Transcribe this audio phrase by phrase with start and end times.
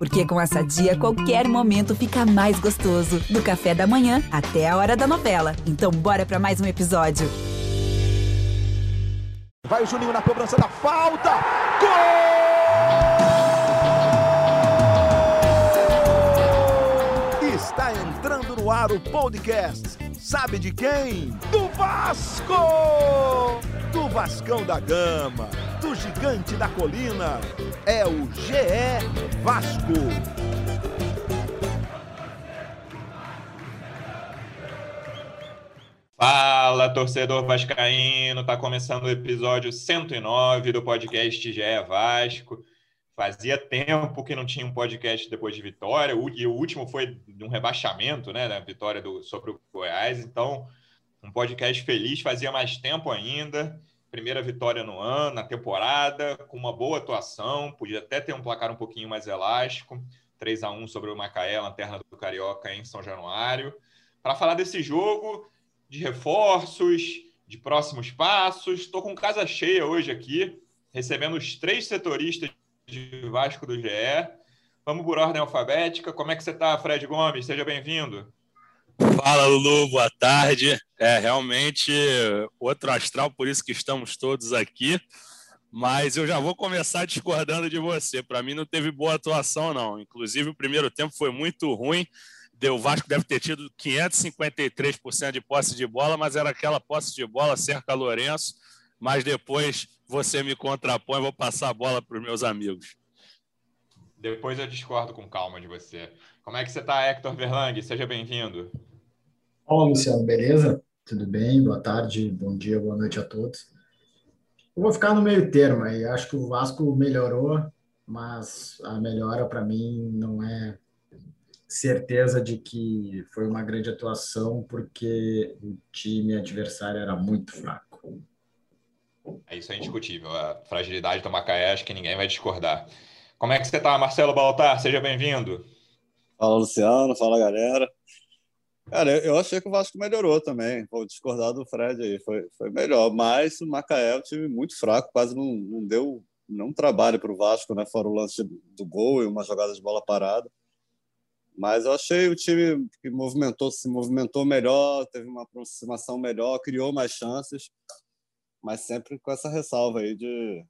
[0.00, 3.20] Porque com essa dia, qualquer momento fica mais gostoso.
[3.28, 5.54] Do café da manhã até a hora da novela.
[5.66, 7.28] Então, bora para mais um episódio.
[9.68, 11.32] Vai o Juninho na cobrança da falta.
[11.78, 11.90] Gol!
[17.54, 19.98] Está entrando no ar o podcast.
[20.18, 21.26] Sabe de quem?
[21.52, 23.60] Do Vasco!
[23.92, 25.50] Do Vascão da Gama,
[25.80, 27.40] do Gigante da Colina.
[27.86, 29.80] É o GE Vasco.
[36.18, 38.44] Fala, torcedor vascaíno!
[38.44, 42.62] Tá começando o episódio 109 do podcast GE Vasco.
[43.16, 47.42] Fazia tempo que não tinha um podcast depois de vitória, e o último foi de
[47.42, 50.18] um rebaixamento, né, da vitória do, sobre o Goiás.
[50.18, 50.66] Então,
[51.22, 53.80] um podcast feliz, fazia mais tempo ainda.
[54.10, 58.70] Primeira vitória no ano, na temporada, com uma boa atuação, podia até ter um placar
[58.70, 60.02] um pouquinho mais elástico.
[60.38, 63.72] 3 a 1 sobre o Macaé, lanterna do Carioca em São Januário.
[64.22, 65.48] Para falar desse jogo,
[65.88, 67.02] de reforços,
[67.46, 68.80] de próximos passos.
[68.80, 70.60] Estou com casa cheia hoje aqui,
[70.92, 72.50] recebendo os três setoristas
[72.86, 73.88] de Vasco do GE.
[74.84, 76.12] Vamos por ordem alfabética.
[76.12, 77.46] Como é que você está, Fred Gomes?
[77.46, 78.32] Seja bem-vindo.
[79.16, 80.78] Fala, Lulu, boa tarde.
[80.98, 81.92] É realmente
[82.58, 85.00] outro astral, por isso que estamos todos aqui.
[85.72, 88.22] Mas eu já vou começar discordando de você.
[88.22, 90.00] Para mim não teve boa atuação, não.
[90.00, 92.06] Inclusive, o primeiro tempo foi muito ruim
[92.68, 97.26] o Vasco deve ter tido 553% de posse de bola, mas era aquela posse de
[97.26, 98.56] bola cerca Lourenço,
[98.98, 102.96] mas depois você me contrapõe, vou passar a bola para os meus amigos.
[104.18, 106.12] Depois eu discordo com calma de você.
[106.42, 107.80] Como é que você está, Hector Verlang?
[107.80, 108.70] Seja bem-vindo.
[109.72, 110.82] Olá, Luciano, beleza?
[111.04, 111.62] Tudo bem?
[111.62, 113.68] Boa tarde, bom dia, boa noite a todos.
[114.76, 116.04] Eu vou ficar no meio termo aí.
[116.06, 117.62] Acho que o Vasco melhorou,
[118.04, 120.76] mas a melhora para mim não é
[121.68, 128.20] certeza de que foi uma grande atuação porque o time adversário era muito fraco.
[129.46, 130.32] É isso é indiscutível.
[130.32, 132.88] A fragilidade do Macaé, acho que ninguém vai discordar.
[133.38, 134.80] Como é que você está, Marcelo Baltar?
[134.80, 135.64] Seja bem-vindo.
[136.36, 137.14] Fala, Luciano.
[137.14, 137.88] Fala, galera.
[138.90, 140.84] Cara, eu achei que o Vasco melhorou também.
[140.90, 142.18] Vou discordar do Fred aí.
[142.20, 143.12] Foi, foi melhor.
[143.12, 147.32] Mas o Macaé é um time muito fraco, quase não, não deu não trabalho para
[147.32, 147.86] o Vasco, né?
[147.86, 150.50] Fora o lance do gol e uma jogada de bola parada.
[151.56, 156.92] Mas eu achei o time que movimentou, se movimentou melhor, teve uma aproximação melhor, criou
[156.92, 157.70] mais chances,
[158.62, 160.64] mas sempre com essa ressalva aí de,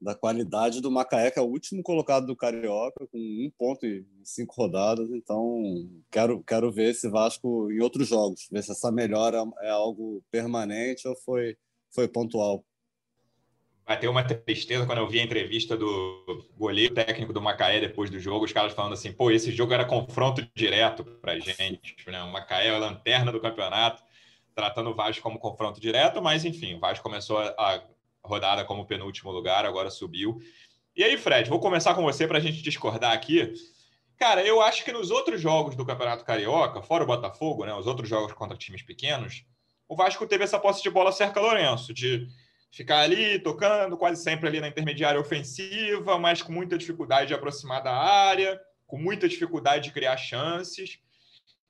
[0.00, 4.06] da qualidade do Macaé, que é o último colocado do Carioca, com um ponto em
[4.22, 5.10] cinco rodadas.
[5.10, 5.62] Então,
[6.10, 11.06] quero, quero ver esse Vasco em outros jogos, ver se essa melhora é algo permanente
[11.08, 11.56] ou foi,
[11.90, 12.64] foi pontual
[13.88, 18.20] bateu uma tristeza quando eu vi a entrevista do goleiro técnico do Macaé depois do
[18.20, 22.22] jogo, os caras falando assim, pô, esse jogo era confronto direto pra gente, né?
[22.22, 24.02] O Macaé é a lanterna do campeonato,
[24.54, 27.82] tratando o Vasco como confronto direto, mas enfim, o Vasco começou a
[28.28, 30.38] rodada como penúltimo lugar, agora subiu.
[30.94, 33.52] E aí, Fred, vou começar com você para a gente discordar aqui.
[34.16, 37.86] Cara, eu acho que nos outros jogos do Campeonato Carioca, fora o Botafogo, né, os
[37.86, 39.44] outros jogos contra times pequenos,
[39.88, 42.26] o Vasco teve essa posse de bola cerca Lourenço, de
[42.70, 47.82] ficar ali tocando, quase sempre ali na intermediária ofensiva, mas com muita dificuldade de aproximar
[47.82, 50.98] da área, com muita dificuldade de criar chances.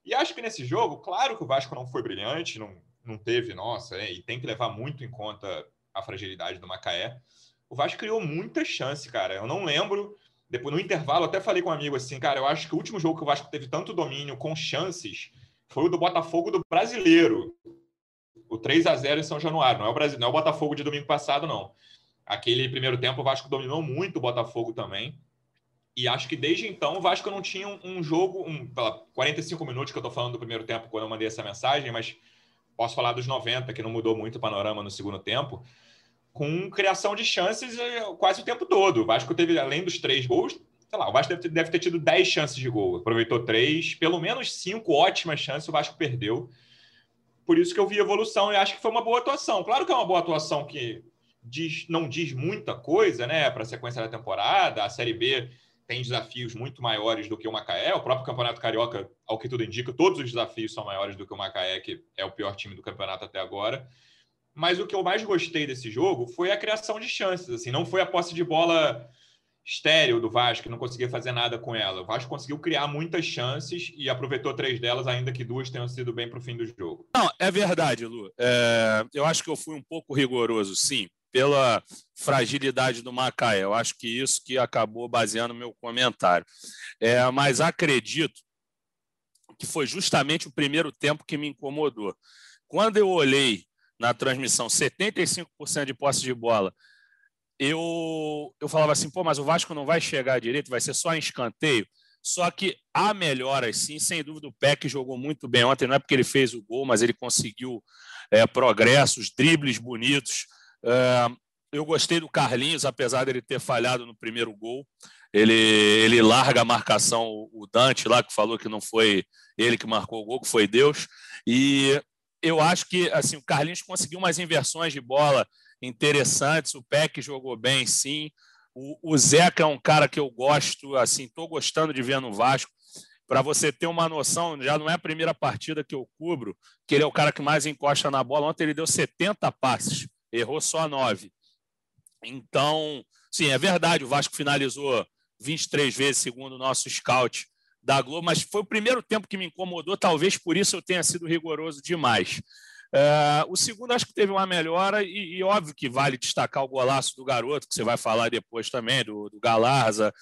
[0.04, 3.54] E acho que nesse jogo, claro que o Vasco não foi brilhante, não, não teve,
[3.54, 5.66] nossa, é, e tem que levar muito em conta
[5.98, 7.18] a fragilidade do Macaé.
[7.68, 9.34] O Vasco criou muita chance, cara.
[9.34, 10.16] Eu não lembro.
[10.48, 12.98] Depois, no intervalo, até falei com um amigo assim, cara, eu acho que o último
[12.98, 15.30] jogo que o Vasco teve tanto domínio com chances
[15.66, 17.54] foi o do Botafogo do brasileiro
[18.48, 19.80] o 3 a 0 em São Januário.
[19.80, 21.72] Não é o Brasil, não é o Botafogo de domingo passado, não.
[22.24, 25.18] Aquele primeiro tempo, o Vasco dominou muito o Botafogo também.
[25.96, 28.70] E acho que desde então o Vasco não tinha um, jogo, um,
[29.14, 32.16] 45 minutos que eu estou falando do primeiro tempo quando eu mandei essa mensagem, mas
[32.76, 35.64] posso falar dos 90, que não mudou muito o panorama no segundo tempo,
[36.38, 39.02] com criação de chances eh, quase o tempo todo.
[39.02, 40.52] O Vasco teve, além dos três gols,
[40.88, 43.96] sei lá, o Vasco deve ter, deve ter tido 10 chances de gol, aproveitou três,
[43.96, 46.48] pelo menos cinco ótimas chances o Vasco perdeu.
[47.44, 49.64] Por isso que eu vi evolução e acho que foi uma boa atuação.
[49.64, 51.02] Claro que é uma boa atuação que
[51.42, 54.84] diz, não diz muita coisa né, para a sequência da temporada.
[54.84, 55.50] A Série B
[55.88, 57.92] tem desafios muito maiores do que o Macaé.
[57.94, 61.34] O próprio Campeonato Carioca, ao que tudo indica, todos os desafios são maiores do que
[61.34, 63.88] o Macaé, que é o pior time do campeonato até agora.
[64.58, 67.48] Mas o que eu mais gostei desse jogo foi a criação de chances.
[67.48, 69.08] Assim, não foi a posse de bola
[69.64, 72.00] estéreo do Vasco, que não conseguia fazer nada com ela.
[72.00, 76.12] O Vasco conseguiu criar muitas chances e aproveitou três delas, ainda que duas tenham sido
[76.12, 77.08] bem para o fim do jogo.
[77.14, 78.32] Não, é verdade, Lu.
[78.36, 81.08] É, eu acho que eu fui um pouco rigoroso, sim.
[81.30, 81.80] pela
[82.16, 83.62] fragilidade do Macaé.
[83.62, 86.44] Eu acho que isso que acabou baseando meu comentário.
[87.00, 88.40] É, mas acredito
[89.56, 92.12] que foi justamente o primeiro tempo que me incomodou.
[92.66, 96.72] Quando eu olhei na transmissão 75% de posse de bola,
[97.58, 101.14] eu, eu falava assim, pô, mas o Vasco não vai chegar direito, vai ser só
[101.14, 101.86] em escanteio.
[102.22, 104.48] Só que há melhoras, sim, sem dúvida.
[104.48, 107.12] O Peck jogou muito bem ontem, não é porque ele fez o gol, mas ele
[107.12, 107.82] conseguiu
[108.30, 110.46] é, progressos, dribles bonitos.
[110.84, 111.28] É,
[111.72, 114.86] eu gostei do Carlinhos, apesar dele ter falhado no primeiro gol.
[115.32, 119.24] Ele, ele larga a marcação, o Dante lá, que falou que não foi
[119.56, 121.06] ele que marcou o gol, que foi Deus.
[121.46, 122.00] E
[122.42, 125.46] eu acho que assim o Carlinhos conseguiu umas inversões de bola
[125.82, 126.74] interessantes.
[126.74, 128.30] O Peck jogou bem, sim.
[128.74, 132.32] O, o Zeca é um cara que eu gosto, assim, estou gostando de ver no
[132.32, 132.70] Vasco.
[133.26, 136.56] Para você ter uma noção, já não é a primeira partida que eu cubro,
[136.86, 138.46] que ele é o cara que mais encosta na bola.
[138.46, 141.30] Ontem ele deu 70 passes, errou só 9.
[142.24, 145.06] Então, sim, é verdade, o Vasco finalizou
[145.40, 147.46] 23 vezes, segundo o nosso scout
[147.82, 151.02] da Globo, mas foi o primeiro tempo que me incomodou, talvez por isso eu tenha
[151.02, 152.40] sido rigoroso demais.
[152.94, 156.68] Uh, o segundo acho que teve uma melhora e, e, óbvio que vale destacar o
[156.68, 160.12] golaço do garoto, que você vai falar depois também, do, do Galarza.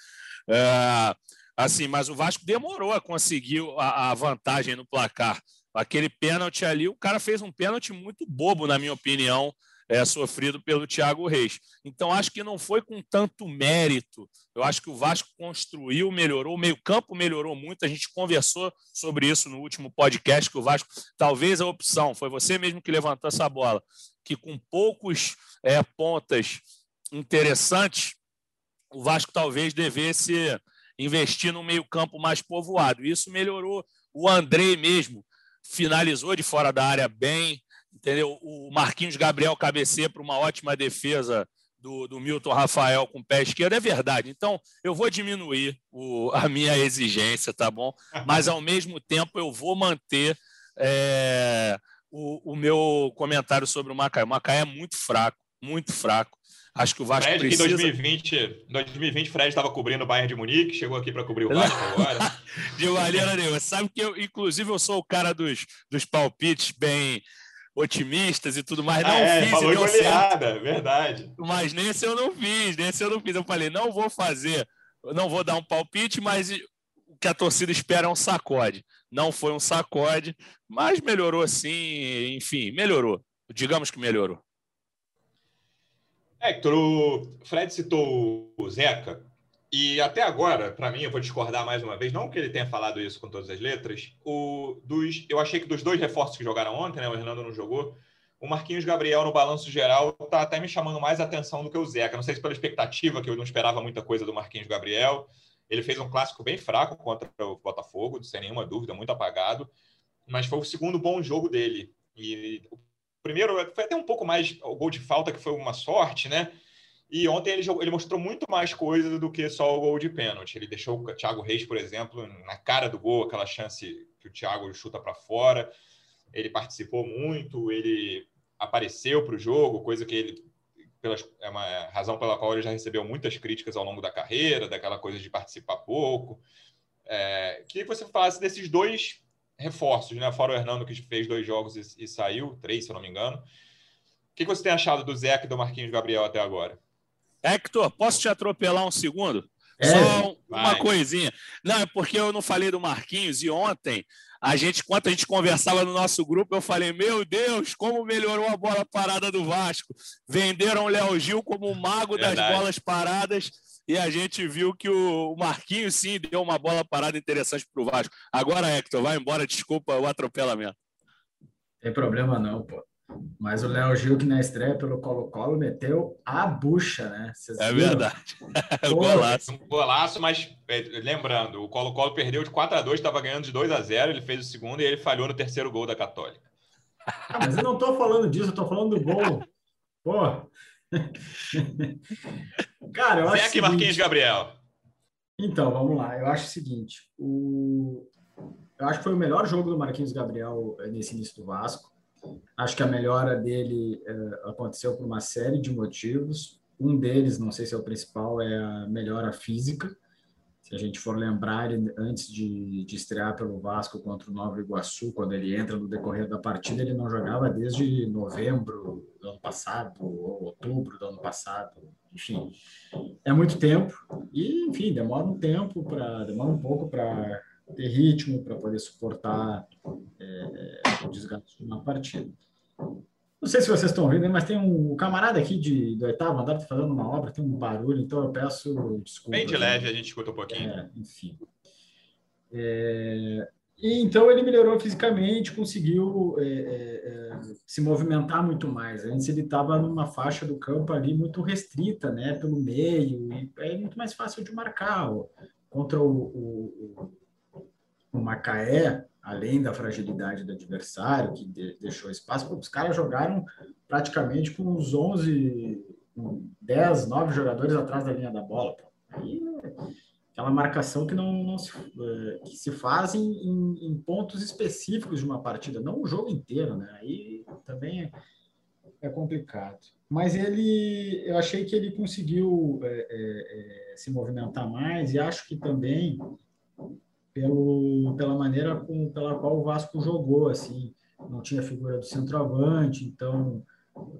[0.48, 1.14] Uh,
[1.56, 5.40] assim, mas o Vasco demorou a conseguir a, a, vantagem no placar.
[5.72, 9.52] Aquele pênalti ali, o cara fez um pênalti muito bobo, na minha opinião,
[9.88, 11.60] é, sofrido pelo Thiago Reis.
[11.84, 14.28] Então, acho que não foi com tanto mérito.
[14.54, 17.84] Eu acho que o Vasco construiu, melhorou, o meio-campo melhorou muito.
[17.84, 22.28] A gente conversou sobre isso no último podcast, que o Vasco, talvez a opção, foi
[22.28, 23.82] você mesmo que levantou essa bola,
[24.24, 26.60] que com poucos é, pontas
[27.12, 28.14] interessantes,
[28.90, 30.58] o Vasco talvez devesse
[30.98, 33.04] investir no meio-campo mais povoado.
[33.04, 33.84] Isso melhorou.
[34.12, 35.24] O André mesmo
[35.62, 37.60] finalizou de fora da área bem,
[38.06, 38.38] entendeu?
[38.40, 41.46] O Marquinhos Gabriel cabeceia para uma ótima defesa
[41.80, 44.30] do, do, Milton Rafael com o pé esquerdo, é verdade.
[44.30, 47.92] Então, eu vou diminuir o, a minha exigência, tá bom?
[48.24, 50.38] Mas, ao mesmo tempo, eu vou manter
[50.78, 51.76] é,
[52.10, 54.22] o, o, meu comentário sobre o Macaé.
[54.22, 56.38] O Macaé é muito fraco, muito fraco.
[56.74, 57.64] Acho que o Vasco Fred, precisa...
[57.64, 61.48] Em 2020, 2020, Fred estava cobrindo o Bayern de Munique, chegou aqui para cobrir o
[61.54, 62.36] Vasco agora.
[62.76, 63.58] de maneira nenhuma.
[63.58, 67.22] Sabe que eu, inclusive, eu sou o cara dos, dos palpites bem
[67.76, 69.02] otimistas e tudo mais.
[69.02, 69.50] Não ah, é, fiz.
[69.50, 71.30] Falou goleada, verdade.
[71.36, 73.36] Mas nesse eu não fiz, nesse eu não fiz.
[73.36, 74.66] Eu falei, não vou fazer,
[75.04, 78.84] não vou dar um palpite, mas o que a torcida espera é um sacode.
[79.12, 80.34] Não foi um sacode,
[80.66, 83.22] mas melhorou sim, enfim, melhorou.
[83.52, 84.42] Digamos que melhorou.
[86.40, 89.24] Hector, o Fred citou o Zeca.
[89.72, 92.66] E até agora, para mim, eu vou discordar mais uma vez, não que ele tenha
[92.66, 96.44] falado isso com todas as letras, o dos, eu achei que dos dois reforços que
[96.44, 97.96] jogaram ontem, né, o Hernando não jogou,
[98.38, 101.86] o Marquinhos Gabriel no balanço geral tá até me chamando mais atenção do que o
[101.86, 102.16] Zeca.
[102.16, 105.26] Não sei se pela expectativa, que eu não esperava muita coisa do Marquinhos Gabriel.
[105.68, 109.68] Ele fez um clássico bem fraco contra o Botafogo, sem nenhuma dúvida, muito apagado,
[110.26, 111.92] mas foi o segundo bom jogo dele.
[112.14, 112.78] E o
[113.22, 116.52] primeiro foi até um pouco mais o gol de falta, que foi uma sorte, né?
[117.08, 120.08] E ontem ele, jogou, ele mostrou muito mais coisa do que só o gol de
[120.08, 120.56] pênalti.
[120.56, 124.32] Ele deixou o Thiago Reis, por exemplo, na cara do gol, aquela chance que o
[124.32, 125.70] Thiago chuta para fora.
[126.32, 128.26] Ele participou muito, ele
[128.58, 130.46] apareceu para o jogo, coisa que ele
[131.00, 134.68] pelas, é uma razão pela qual ele já recebeu muitas críticas ao longo da carreira,
[134.68, 136.40] daquela coisa de participar pouco.
[137.04, 139.22] É, que você falasse desses dois
[139.56, 140.32] reforços, né?
[140.32, 143.08] Fora o Hernando, que fez dois jogos e, e saiu, três, se eu não me
[143.08, 143.36] engano.
[143.36, 146.78] O que você tem achado do Zeca e do Marquinhos Gabriel até agora?
[147.42, 149.48] Hector, posso te atropelar um segundo?
[149.78, 150.78] É, Só uma vai.
[150.78, 151.32] coisinha.
[151.62, 154.04] Não, é porque eu não falei do Marquinhos e ontem
[154.40, 158.48] a gente, enquanto a gente conversava no nosso grupo, eu falei: Meu Deus, como melhorou
[158.48, 159.94] a bola parada do Vasco.
[160.28, 162.36] Venderam o Léo Gil como o mago Verdade.
[162.36, 163.50] das bolas paradas
[163.88, 167.86] e a gente viu que o Marquinhos sim deu uma bola parada interessante para o
[167.86, 168.14] Vasco.
[168.32, 170.76] Agora, Hector, vai embora, desculpa o atropelamento.
[171.80, 172.84] Tem problema não, pô.
[173.38, 177.32] Mas o Léo Gil, que na estreia pelo Colo-Colo, meteu a bucha, né?
[177.34, 177.88] Vocês é viram?
[177.90, 178.36] verdade.
[178.92, 179.52] golaço.
[179.52, 183.52] Um golaço, mas é, lembrando, o Colo-Colo perdeu de 4 a 2 estava ganhando de
[183.52, 186.50] 2 a 0 ele fez o segundo e ele falhou no terceiro gol da Católica.
[187.28, 189.44] Ah, mas eu não estou falando disso, eu estou falando do gol.
[190.02, 190.50] Pô.
[192.92, 193.42] Cara, eu acho.
[193.42, 194.52] Zé aqui, Marquinhos Gabriel.
[195.38, 196.18] Então, vamos lá.
[196.18, 198.08] Eu acho o seguinte: o...
[198.78, 201.95] eu acho que foi o melhor jogo do Marquinhos Gabriel eh, nesse início do Vasco.
[202.56, 204.12] Acho que a melhora dele é,
[204.48, 206.60] aconteceu por uma série de motivos.
[206.78, 209.94] Um deles, não sei se é o principal, é a melhora física.
[210.66, 215.12] Se a gente for lembrar, antes de, de estrear pelo Vasco contra o Nova Iguaçu,
[215.12, 219.94] quando ele entra no decorrer da partida, ele não jogava desde novembro do ano passado,
[220.00, 221.80] ou outubro do ano passado.
[222.12, 222.50] Enfim,
[223.24, 223.94] é muito tempo
[224.32, 227.40] e, enfim, demora um tempo para demora um pouco para
[227.76, 229.68] ter ritmo, para poder suportar
[230.18, 232.30] é, desgaste de uma partida.
[232.78, 236.58] Não sei se vocês estão ouvindo, mas tem um camarada aqui de, do oitavo andar
[236.58, 239.36] tá fazendo uma obra, tem um barulho, então eu peço desculpa.
[239.36, 240.70] Bem de leve, a gente escuta um pouquinho.
[240.70, 241.38] É, enfim.
[242.50, 243.48] É,
[243.78, 249.04] e então ele melhorou fisicamente, conseguiu é, é, é se movimentar muito mais.
[249.04, 253.76] Antes ele estava numa faixa do campo ali muito restrita, né, pelo meio, e é
[253.76, 255.12] muito mais fácil de marcar.
[255.68, 257.12] Contra o, o,
[258.12, 263.44] o Macaé, além da fragilidade do adversário, que de, deixou espaço, os caras jogaram
[263.88, 265.84] praticamente com uns 11,
[266.60, 268.76] 10, 9 jogadores atrás da linha da bola.
[269.10, 269.42] Aí,
[270.30, 275.18] aquela marcação que não, não se, é, que se faz em, em, em, pontos específicos
[275.18, 276.88] de uma partida, não o jogo inteiro, né?
[277.00, 278.12] Aí também é,
[279.02, 279.80] é complicado.
[280.08, 285.48] Mas ele, eu achei que ele conseguiu é, é, é se movimentar mais e acho
[285.48, 286.16] que também
[287.36, 290.94] pelo, pela maneira com, pela qual o Vasco jogou, assim,
[291.28, 293.62] não tinha figura do centroavante, então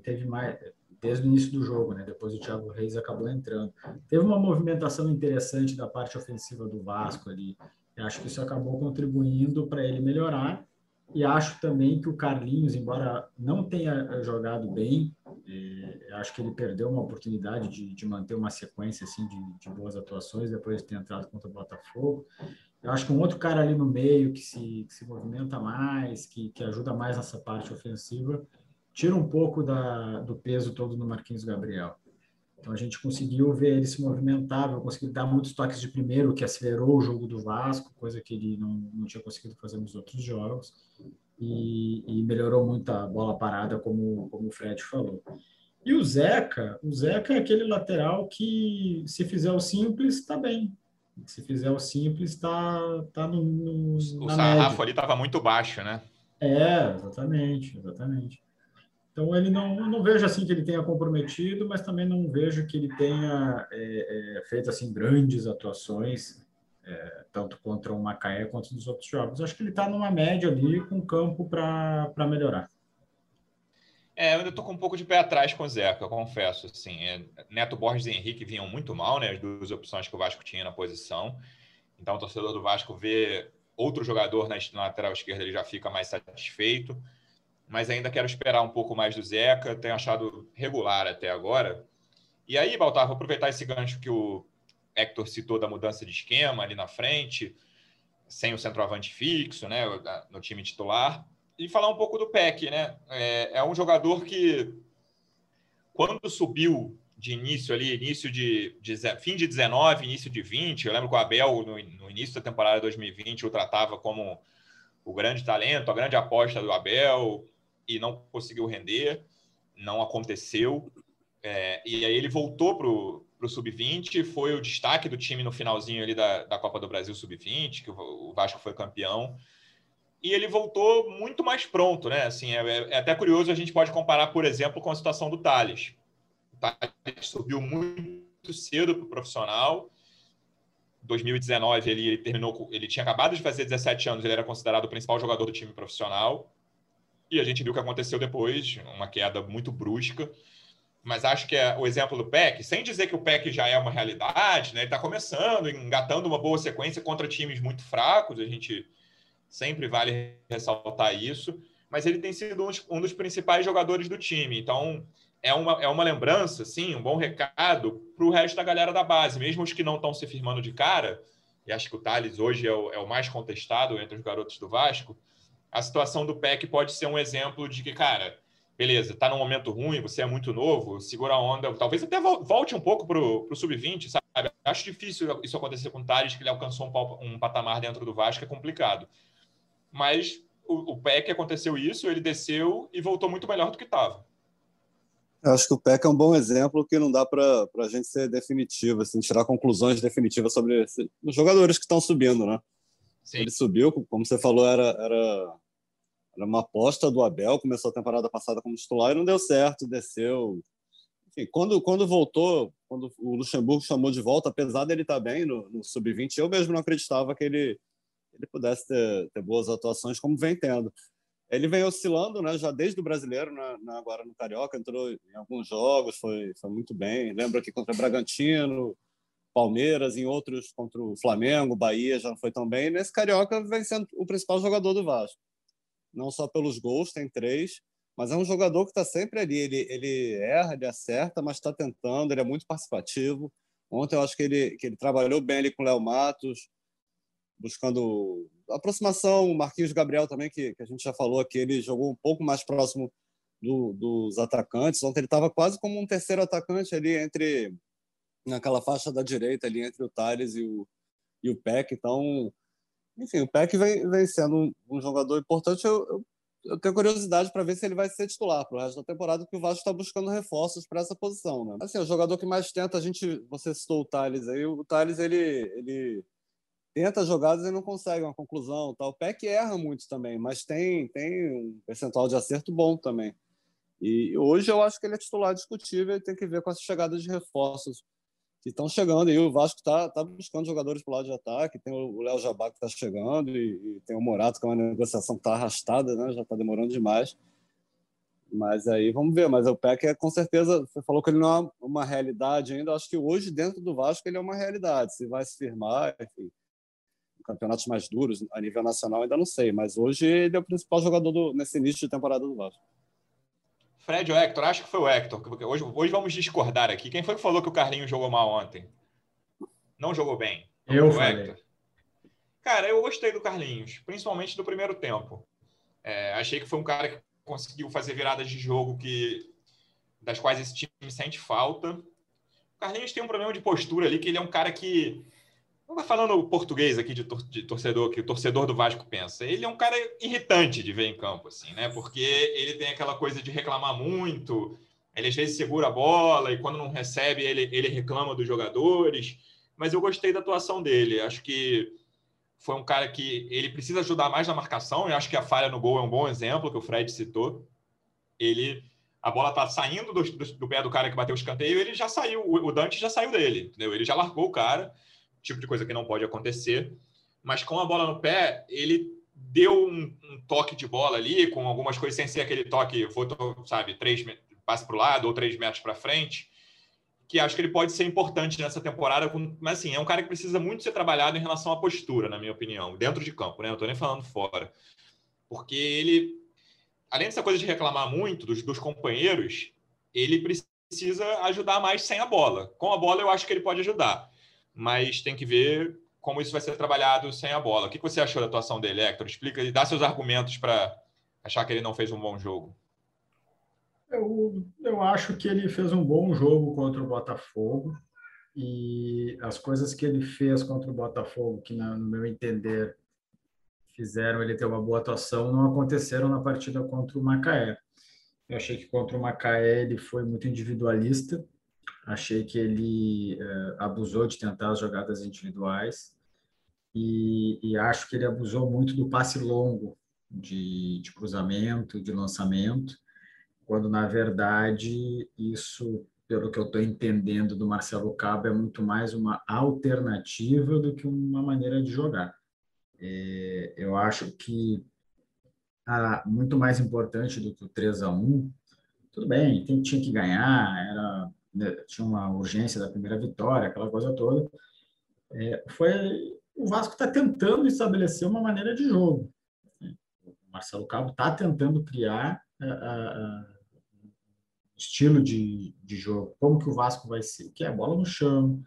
[0.02, 0.54] teve mais
[1.00, 2.04] desde o início do jogo, né?
[2.04, 3.72] Depois o Thiago Reis acabou entrando.
[4.06, 7.56] Teve uma movimentação interessante da parte ofensiva do Vasco ali.
[7.98, 10.66] Acho que isso acabou contribuindo para ele melhorar.
[11.14, 15.14] E acho também que o Carlinhos, embora não tenha jogado bem,
[15.48, 19.70] é, acho que ele perdeu uma oportunidade de, de manter uma sequência assim de, de,
[19.70, 22.26] boas atuações depois de ter entrado contra o Botafogo.
[22.82, 26.26] Eu acho que um outro cara ali no meio que se, que se movimenta mais,
[26.26, 28.46] que, que ajuda mais nessa parte ofensiva,
[28.92, 31.96] tira um pouco da, do peso todo no Marquinhos Gabriel.
[32.58, 36.44] Então a gente conseguiu ver ele se movimentar, conseguiu dar muitos toques de primeiro, que
[36.44, 40.22] acelerou o jogo do Vasco, coisa que ele não, não tinha conseguido fazer nos outros
[40.22, 40.72] jogos,
[41.38, 45.22] e, e melhorou muito a bola parada, como, como o Fred falou.
[45.84, 50.76] E o Zeca, o Zeca é aquele lateral que, se fizer o simples, está bem.
[51.24, 53.96] Se fizer o simples, está tá no, no.
[53.96, 54.82] O sarrafo média.
[54.82, 56.02] ali estava muito baixo, né?
[56.40, 58.42] É, exatamente, exatamente.
[59.12, 62.76] Então ele não, não vejo assim que ele tenha comprometido, mas também não vejo que
[62.76, 66.44] ele tenha é, é, feito assim grandes atuações,
[66.84, 69.40] é, tanto contra o Macaé quanto nos outros jogos.
[69.40, 72.70] Acho que ele está numa média ali com campo para melhorar.
[74.18, 76.66] É, eu ainda estou com um pouco de pé atrás com o Zeca, confesso.
[76.66, 79.32] Assim, é, Neto Borges e Henrique vinham muito mal, né?
[79.32, 81.38] As duas opções que o Vasco tinha na posição.
[82.00, 86.08] Então, o torcedor do Vasco vê outro jogador na lateral esquerda, ele já fica mais
[86.08, 86.96] satisfeito.
[87.68, 89.76] Mas ainda quero esperar um pouco mais do Zeca.
[89.76, 91.86] Tenho achado regular até agora.
[92.48, 94.46] E aí, Baltar, vou aproveitar esse gancho que o
[94.94, 97.54] Hector citou da mudança de esquema ali na frente,
[98.26, 99.84] sem o centroavante fixo, né?
[100.30, 101.26] No time titular
[101.58, 102.96] e falar um pouco do PEC, né?
[103.08, 104.74] É, é, um jogador que,
[105.92, 110.92] quando subiu de início ali, início de, de, fim de 19, início de 20, eu
[110.92, 114.38] lembro que o Abel, no, no início da temporada 2020, o tratava como
[115.04, 117.46] o grande talento, a grande aposta do Abel,
[117.88, 119.24] e não conseguiu render,
[119.74, 120.92] não aconteceu.
[121.42, 126.02] É, e aí ele voltou para o Sub-20, foi o destaque do time no finalzinho
[126.02, 129.38] ali da, da Copa do Brasil Sub-20, que o Vasco foi campeão
[130.22, 132.24] e ele voltou muito mais pronto, né?
[132.24, 135.38] Assim, é, é, até curioso, a gente pode comparar, por exemplo, com a situação do
[135.38, 135.94] Thales.
[136.52, 139.90] O Thales subiu muito cedo para o profissional.
[141.02, 144.88] 2019 ele, ele terminou, ele tinha acabado de fazer 17 anos, ele era considerado o
[144.88, 146.52] principal jogador do time profissional.
[147.30, 150.30] E a gente viu o que aconteceu depois, uma queda muito brusca.
[151.02, 153.78] Mas acho que é o exemplo do PEC, sem dizer que o PEC já é
[153.78, 154.80] uma realidade, né?
[154.80, 158.40] Ele está começando, engatando uma boa sequência contra times muito fracos.
[158.40, 158.84] A gente
[159.48, 161.58] sempre vale ressaltar isso,
[161.90, 164.58] mas ele tem sido um, dos principais jogadores do time.
[164.58, 165.06] Então,
[165.42, 169.04] é uma, é uma lembrança, sim, um bom recado para o resto da galera da
[169.04, 171.22] base, mesmo os que não estão se firmando de cara,
[171.66, 174.58] e acho que o Thales hoje é o, é o mais contestado entre os garotos
[174.58, 175.16] do Vasco,
[175.70, 178.38] a situação do PEC pode ser um exemplo de que, cara,
[178.78, 182.74] beleza, está num momento ruim, você é muito novo, segura a onda, talvez até volte
[182.74, 184.50] um pouco para o sub-20, sabe?
[184.64, 188.12] Acho difícil isso acontecer com o Thales, que ele alcançou um, um patamar dentro do
[188.12, 189.08] Vasco, é complicado
[189.92, 194.26] mas o, o PEC aconteceu isso, ele desceu e voltou muito melhor do que estava.
[195.42, 198.08] Eu acho que o PEC é um bom exemplo que não dá para a gente
[198.08, 202.58] ser definitivo, assim, tirar conclusões definitivas sobre esse, os jogadores que estão subindo, né?
[203.22, 203.38] Sim.
[203.38, 205.56] Ele subiu, como você falou, era, era,
[206.36, 209.86] era uma aposta do Abel, começou a temporada passada como titular e não deu certo,
[209.86, 210.60] desceu,
[211.28, 215.68] enfim, quando, quando voltou, quando o Luxemburgo chamou de volta, apesar dele estar bem no,
[215.70, 217.78] no sub-20, eu mesmo não acreditava que ele,
[218.38, 220.92] ele pudesse ter, ter boas atuações como vem tendo.
[221.50, 223.52] Ele vem oscilando, né, já desde o brasileiro,
[223.90, 227.32] agora no Carioca, entrou em alguns jogos, foi, foi muito bem.
[227.34, 228.96] Lembro aqui contra Bragantino,
[229.54, 232.90] Palmeiras, em outros contra o Flamengo, Bahia, já não foi tão bem.
[232.90, 235.38] nesse Carioca vem sendo o principal jogador do Vasco.
[236.12, 237.80] Não só pelos gols, tem três,
[238.16, 239.56] mas é um jogador que está sempre ali.
[239.56, 243.52] Ele, ele erra, ele acerta, mas está tentando, ele é muito participativo.
[243.90, 246.68] Ontem eu acho que ele, que ele trabalhou bem ali com o Léo Matos,
[247.58, 249.50] buscando aproximação.
[249.50, 252.42] O Marquinhos Gabriel também, que, que a gente já falou aqui, ele jogou um pouco
[252.44, 253.12] mais próximo
[253.62, 255.02] do, dos atacantes.
[255.02, 257.74] Ontem ele estava quase como um terceiro atacante ali entre
[258.46, 260.86] naquela faixa da direita ali entre o Thales e o,
[261.42, 261.92] e o Peck.
[261.92, 262.52] Então,
[263.18, 265.84] enfim, o Peck vem, vem sendo um, jogador importante.
[265.84, 266.24] Eu, eu,
[266.66, 269.44] eu, tenho curiosidade para ver se ele vai ser titular para o resto da temporada,
[269.44, 271.64] porque o Vasco está buscando reforços para essa posição.
[271.64, 271.76] Né?
[271.80, 275.18] Assim, o jogador que mais tenta, a gente, você citou o Thales aí, o Thales
[275.18, 276.24] ele, ele
[276.96, 278.96] tenta jogadas e não consegue uma conclusão.
[278.98, 283.34] O Peck erra muito também, mas tem, tem um percentual de acerto bom também.
[284.00, 286.80] E hoje eu acho que ele é titular discutível e tem que ver com essa
[286.80, 288.02] chegada de reforços
[288.62, 289.30] que estão chegando.
[289.30, 291.78] E o Vasco está tá buscando jogadores para o lado de ataque.
[291.78, 294.74] Tem o Léo Jabá que está chegando e, e, tem o Morato, que é uma
[294.74, 296.32] negociação que está arrastada, né?
[296.32, 297.36] já está demorando demais.
[298.50, 299.50] Mas aí vamos ver.
[299.50, 300.80] Mas o PEC é com certeza.
[300.80, 302.94] Você falou que ele não é uma realidade ainda.
[302.94, 305.14] Acho que hoje, dentro do Vasco, ele é uma realidade.
[305.14, 306.50] Se vai se firmar, enfim
[307.46, 311.00] campeonatos mais duros a nível nacional, ainda não sei, mas hoje ele é o principal
[311.00, 312.82] jogador do, nesse início de temporada do Vasco.
[313.98, 314.64] Fred ou Hector?
[314.64, 315.42] Acho que foi o Hector.
[315.64, 317.10] Hoje, hoje vamos discordar aqui.
[317.10, 318.88] Quem foi que falou que o Carlinhos jogou mal ontem?
[319.98, 320.68] Não jogou bem?
[320.86, 321.42] Não eu falei.
[321.42, 321.64] Hector?
[322.62, 325.46] Cara, eu gostei do Carlinhos, principalmente do primeiro tempo.
[326.02, 329.52] É, achei que foi um cara que conseguiu fazer viradas de jogo que
[330.20, 331.92] das quais esse time sente falta.
[331.92, 335.24] O Carlinhos tem um problema de postura ali, que ele é um cara que
[335.88, 339.44] Vamos falando português aqui de, tor de, torcedor, que o torcedor do Vasco pensa.
[339.44, 341.88] Ele é um cara irritante de ver em campo, assim, né?
[341.88, 344.76] Porque ele tem aquela coisa de reclamar muito,
[345.14, 349.38] ele às vezes segura a bola e quando não recebe ele, ele reclama dos jogadores.
[349.76, 351.20] Mas eu gostei da atuação dele.
[351.20, 351.92] Acho que
[352.58, 355.08] foi um cara que ele precisa ajudar mais na marcação.
[355.08, 357.66] Eu acho que a falha no gol é um bom exemplo que o Fred citou.
[358.38, 358.82] Ele
[359.22, 361.94] a bola tá saindo do, do, do pé do cara que bateu o escanteio, ele
[361.94, 363.92] já saiu, o Dante já saiu dele, entendeu?
[363.92, 364.94] Ele já largou o cara
[365.46, 366.92] tipo de coisa que não pode acontecer.
[367.42, 371.66] Mas com a bola no pé, ele deu um, um toque de bola ali, com
[371.66, 373.06] algumas coisas sem ser aquele toque,
[373.64, 374.24] sabe, três
[374.64, 376.50] passe para o lado ou três metros para frente,
[377.28, 379.30] que acho que ele pode ser importante nessa temporada.
[379.60, 382.38] Mas assim, é um cara que precisa muito ser trabalhado em relação à postura, na
[382.38, 383.68] minha opinião, dentro de campo, né?
[383.68, 384.72] Não estou nem falando fora.
[385.48, 386.34] Porque ele,
[387.08, 389.70] além dessa coisa de reclamar muito dos, dos companheiros,
[390.12, 392.66] ele precisa ajudar mais sem a bola.
[392.78, 394.28] Com a bola, eu acho que ele pode ajudar
[394.76, 397.86] mas tem que ver como isso vai ser trabalhado sem a bola.
[397.86, 399.26] O que você achou da atuação dele, Hector?
[399.26, 400.94] Explica e dá seus argumentos para
[401.42, 402.76] achar que ele não fez um bom jogo.
[404.10, 407.96] Eu, eu acho que ele fez um bom jogo contra o Botafogo
[408.54, 412.96] e as coisas que ele fez contra o Botafogo, que no meu entender
[413.94, 417.78] fizeram ele ter uma boa atuação, não aconteceram na partida contra o Macaé.
[418.48, 421.44] Eu achei que contra o Macaé ele foi muito individualista,
[422.06, 426.14] Achei que ele uh, abusou de tentar as jogadas individuais
[426.94, 429.98] e, e, acho que ele abusou muito do passe longo
[430.30, 432.96] de, de cruzamento, de lançamento,
[433.66, 439.12] quando na verdade isso, pelo que eu estou entendendo do Marcelo Cabo, é muito mais
[439.12, 442.34] uma alternativa do que uma maneira de jogar.
[442.98, 444.82] É, eu acho que
[445.84, 448.50] a, muito mais importante do que o 3 a 1
[449.12, 451.30] tudo bem, tinha que ganhar, era
[451.86, 454.50] tinha uma urgência da primeira vitória, aquela coisa toda.
[455.32, 459.30] É, foi o Vasco está tentando estabelecer uma maneira de jogo.
[460.24, 463.46] O Marcelo Cabo está tentando criar a, a, a,
[464.76, 468.62] estilo de, de jogo, como que o Vasco vai ser, que é bola no chão,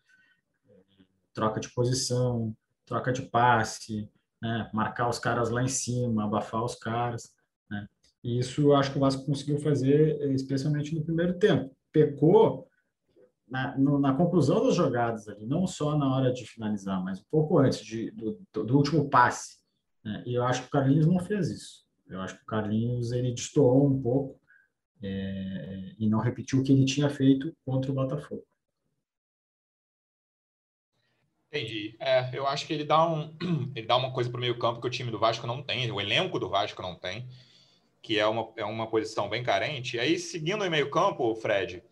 [1.33, 4.09] troca de posição, troca de passe,
[4.41, 4.69] né?
[4.73, 7.33] marcar os caras lá em cima, abafar os caras.
[7.69, 7.87] Né?
[8.23, 11.75] E isso eu acho que o Vasco conseguiu fazer, especialmente no primeiro tempo.
[11.91, 12.68] Pecou
[13.49, 17.25] na, no, na conclusão das jogadas ali, não só na hora de finalizar, mas um
[17.29, 19.57] pouco antes de, do, do último passe.
[20.03, 20.23] Né?
[20.25, 21.85] E eu acho que o Carlinhos não fez isso.
[22.07, 24.39] Eu acho que o Carlinhos ele destoou um pouco
[25.01, 28.43] é, e não repetiu o que ele tinha feito contra o Botafogo.
[31.51, 31.95] Entendi.
[31.99, 33.35] É, eu acho que ele dá, um,
[33.75, 35.91] ele dá uma coisa para o meio campo que o time do Vasco não tem,
[35.91, 37.27] o elenco do Vasco não tem,
[38.01, 39.97] que é uma, é uma posição bem carente.
[39.97, 41.83] E aí, seguindo o meio campo, Fred,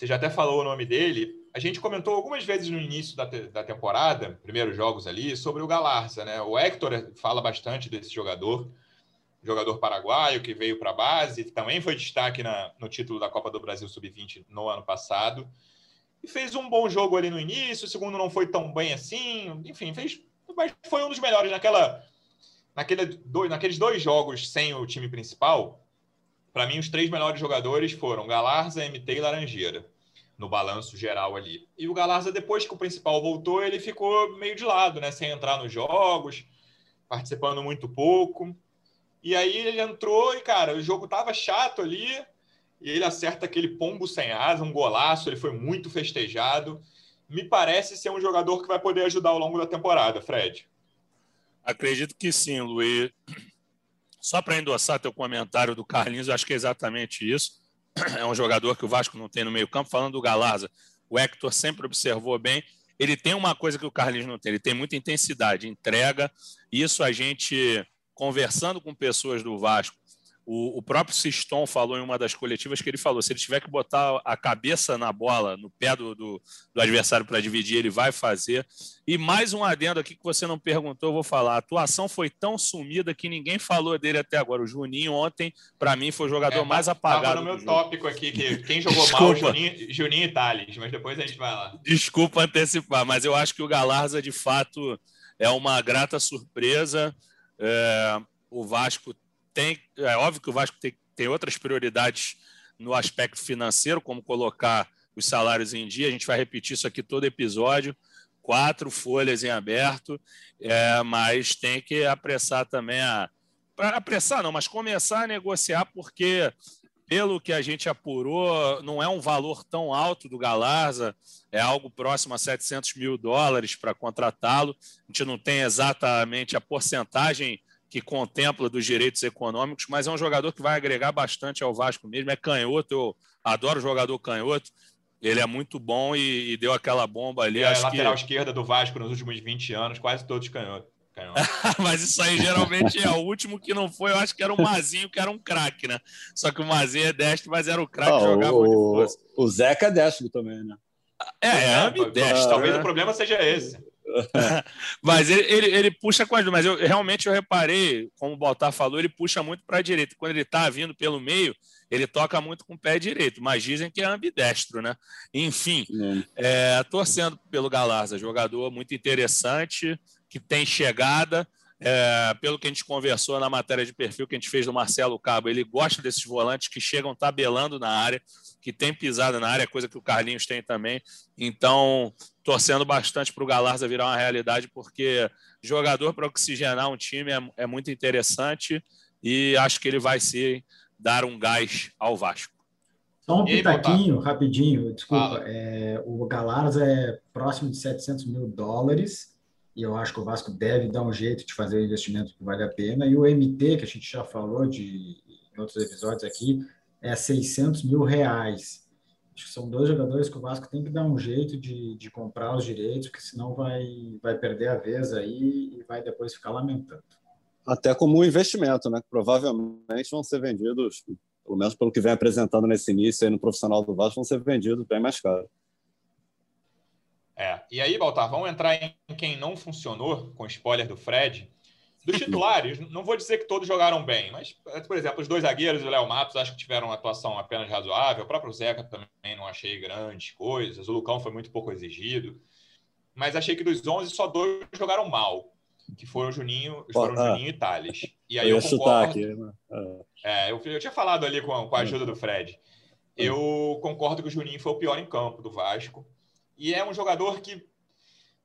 [0.00, 1.30] você já até falou o nome dele.
[1.52, 5.62] A gente comentou algumas vezes no início da, te da temporada, primeiros jogos ali, sobre
[5.62, 6.40] o Galarza, né?
[6.40, 8.66] O Hector fala bastante desse jogador,
[9.42, 13.50] jogador paraguaio que veio para a base, também foi destaque na, no título da Copa
[13.50, 15.46] do Brasil Sub-20 no ano passado.
[16.24, 19.50] E fez um bom jogo ali no início, o segundo não foi tão bem assim,
[19.66, 20.18] enfim, fez,
[20.56, 22.02] mas foi um dos melhores naquela,
[22.74, 25.86] naquele, naqueles dois jogos sem o time principal.
[26.52, 29.86] Para mim, os três melhores jogadores foram Galarza, MT e Laranjeira
[30.40, 31.68] no balanço geral ali.
[31.76, 35.10] E o Galarza, depois que o principal voltou, ele ficou meio de lado, né?
[35.12, 36.46] Sem entrar nos jogos,
[37.06, 38.56] participando muito pouco.
[39.22, 42.08] E aí ele entrou e, cara, o jogo tava chato ali.
[42.80, 46.80] E ele acerta aquele pombo sem asa, um golaço, ele foi muito festejado.
[47.28, 50.66] Me parece ser um jogador que vai poder ajudar ao longo da temporada, Fred.
[51.62, 53.10] Acredito que sim, Luiz.
[54.20, 57.60] Só para endossar teu comentário do Carlinhos, acho que é exatamente isso
[58.18, 59.90] é um jogador que o Vasco não tem no meio-campo.
[59.90, 60.70] Falando do Galarza,
[61.08, 62.62] o Hector sempre observou bem.
[62.98, 66.30] Ele tem uma coisa que o Carlinhos não tem, ele tem muita intensidade, entrega.
[66.70, 69.96] Isso a gente, conversando com pessoas do Vasco,
[70.52, 73.60] o, o, próprio Siston falou em uma das coletivas que ele falou: se ele tiver
[73.60, 76.42] que botar a cabeça na bola, no pé do, do,
[76.74, 78.66] do adversário para dividir, ele vai fazer.
[79.06, 81.54] E mais um adendo aqui que você não perguntou, eu vou falar.
[81.54, 84.60] A atuação foi tão sumida que ninguém falou dele até agora.
[84.60, 87.26] O Juninho, ontem, para mim, foi o jogador é, mais apagado.
[87.26, 91.16] Estava no meu tópico aqui, que quem jogou mal, Juninho, Juninho e Thales, mas depois
[91.16, 91.78] a gente vai lá.
[91.84, 94.98] Desculpa antecipar, mas eu acho que o Galarza, de fato,
[95.38, 97.14] é uma grata surpresa.
[97.56, 99.14] É, o Vasco
[99.60, 102.36] tem, é óbvio que o Vasco tem, tem outras prioridades
[102.78, 106.08] no aspecto financeiro, como colocar os salários em dia.
[106.08, 107.94] A gente vai repetir isso aqui todo episódio.
[108.40, 110.18] Quatro folhas em aberto,
[110.58, 113.28] é, mas tem que apressar também a.
[113.76, 116.52] Apressar não, mas começar a negociar, porque
[117.06, 121.14] pelo que a gente apurou, não é um valor tão alto do Galarza,
[121.52, 124.74] é algo próximo a 700 mil dólares para contratá-lo.
[124.80, 130.16] A gente não tem exatamente a porcentagem que contempla dos direitos econômicos, mas é um
[130.16, 132.30] jogador que vai agregar bastante ao Vasco mesmo.
[132.30, 134.70] É canhoto, eu adoro jogador canhoto.
[135.20, 137.60] Ele é muito bom e, e deu aquela bomba ali.
[137.60, 138.20] É a lateral que...
[138.20, 140.86] esquerda do Vasco nos últimos 20 anos, quase todos canhoto.
[141.78, 144.12] mas isso aí geralmente é o último que não foi.
[144.12, 145.98] Eu acho que era o Mazinho, que era um craque, né?
[146.34, 149.88] Só que o Mazinho é destro, mas era o craque ah, jogava o, o Zeca
[149.88, 150.76] é destro também, né?
[151.42, 152.48] É, é, é ambidestro.
[152.48, 153.76] Talvez o problema seja esse.
[155.02, 156.52] mas ele, ele, ele, puxa com as duas.
[156.52, 160.16] Mas eu realmente eu reparei, como o Baltar falou, ele puxa muito para a direita.
[160.18, 161.54] Quando ele está vindo pelo meio,
[161.90, 163.42] ele toca muito com o pé direito.
[163.42, 164.96] Mas dizem que é ambidestro, né?
[165.32, 165.86] Enfim,
[166.36, 171.46] é, torcendo pelo Galarza, jogador muito interessante, que tem chegada.
[171.82, 174.72] É, pelo que a gente conversou na matéria de perfil que a gente fez do
[174.72, 178.20] Marcelo Cabo, ele gosta desses volantes que chegam tabelando na área,
[178.60, 181.00] que tem pisada na área, coisa que o Carlinhos tem também.
[181.36, 185.30] Então, torcendo bastante para o Galarza virar uma realidade, porque
[185.62, 188.82] jogador para oxigenar um time é, é, muito interessante
[189.22, 190.64] e acho que ele vai ser
[190.98, 192.54] dar um gás ao Vasco.
[193.20, 195.42] Só um pitaquinho, rapidinho, desculpa.
[195.46, 199.36] É, o Galarza é próximo de 700 mil dólares
[199.76, 202.42] e eu acho que o Vasco deve dar um jeito de fazer o investimento que
[202.42, 203.06] vale a pena.
[203.06, 205.16] E o MT, que a gente já falou de,
[205.54, 206.66] em outros episódios aqui,
[207.02, 208.88] é 600 mil reais.
[209.34, 212.10] Acho que são dois jogadores que o Vasco tem que dar um jeito de, de
[212.10, 216.50] comprar os direitos, porque senão vai, vai perder a vez aí e vai depois ficar
[216.50, 217.02] lamentando.
[217.66, 219.00] Até como um investimento, né?
[219.08, 221.04] Provavelmente vão ser vendidos,
[221.44, 224.40] pelo menos pelo que vem apresentando nesse início aí no profissional do Vasco, vão ser
[224.40, 225.48] vendidos bem mais caro.
[227.36, 227.62] É.
[227.70, 231.50] E aí, Baltar, vamos entrar em quem não funcionou, com spoiler do Fred.
[232.04, 235.82] Dos titulares, não vou dizer que todos jogaram bem, mas, por exemplo, os dois zagueiros,
[235.82, 238.24] o Léo Matos, acho que tiveram uma atuação apenas razoável.
[238.24, 240.88] O próprio Zeca também não achei grandes coisas.
[240.88, 242.40] O Lucão foi muito pouco exigido.
[243.14, 245.52] Mas achei que dos 11, só dois jogaram mal,
[245.98, 248.06] que foram o Juninho, foram ah, Juninho e Thales.
[248.30, 249.10] E aí eu, eu concordo.
[249.10, 249.52] Aqui, né?
[250.24, 252.58] é, eu, eu, tinha falado ali com, com a ajuda do Fred.
[253.14, 256.06] Eu concordo que o Juninho foi o pior em campo do Vasco.
[256.56, 257.68] E é um jogador que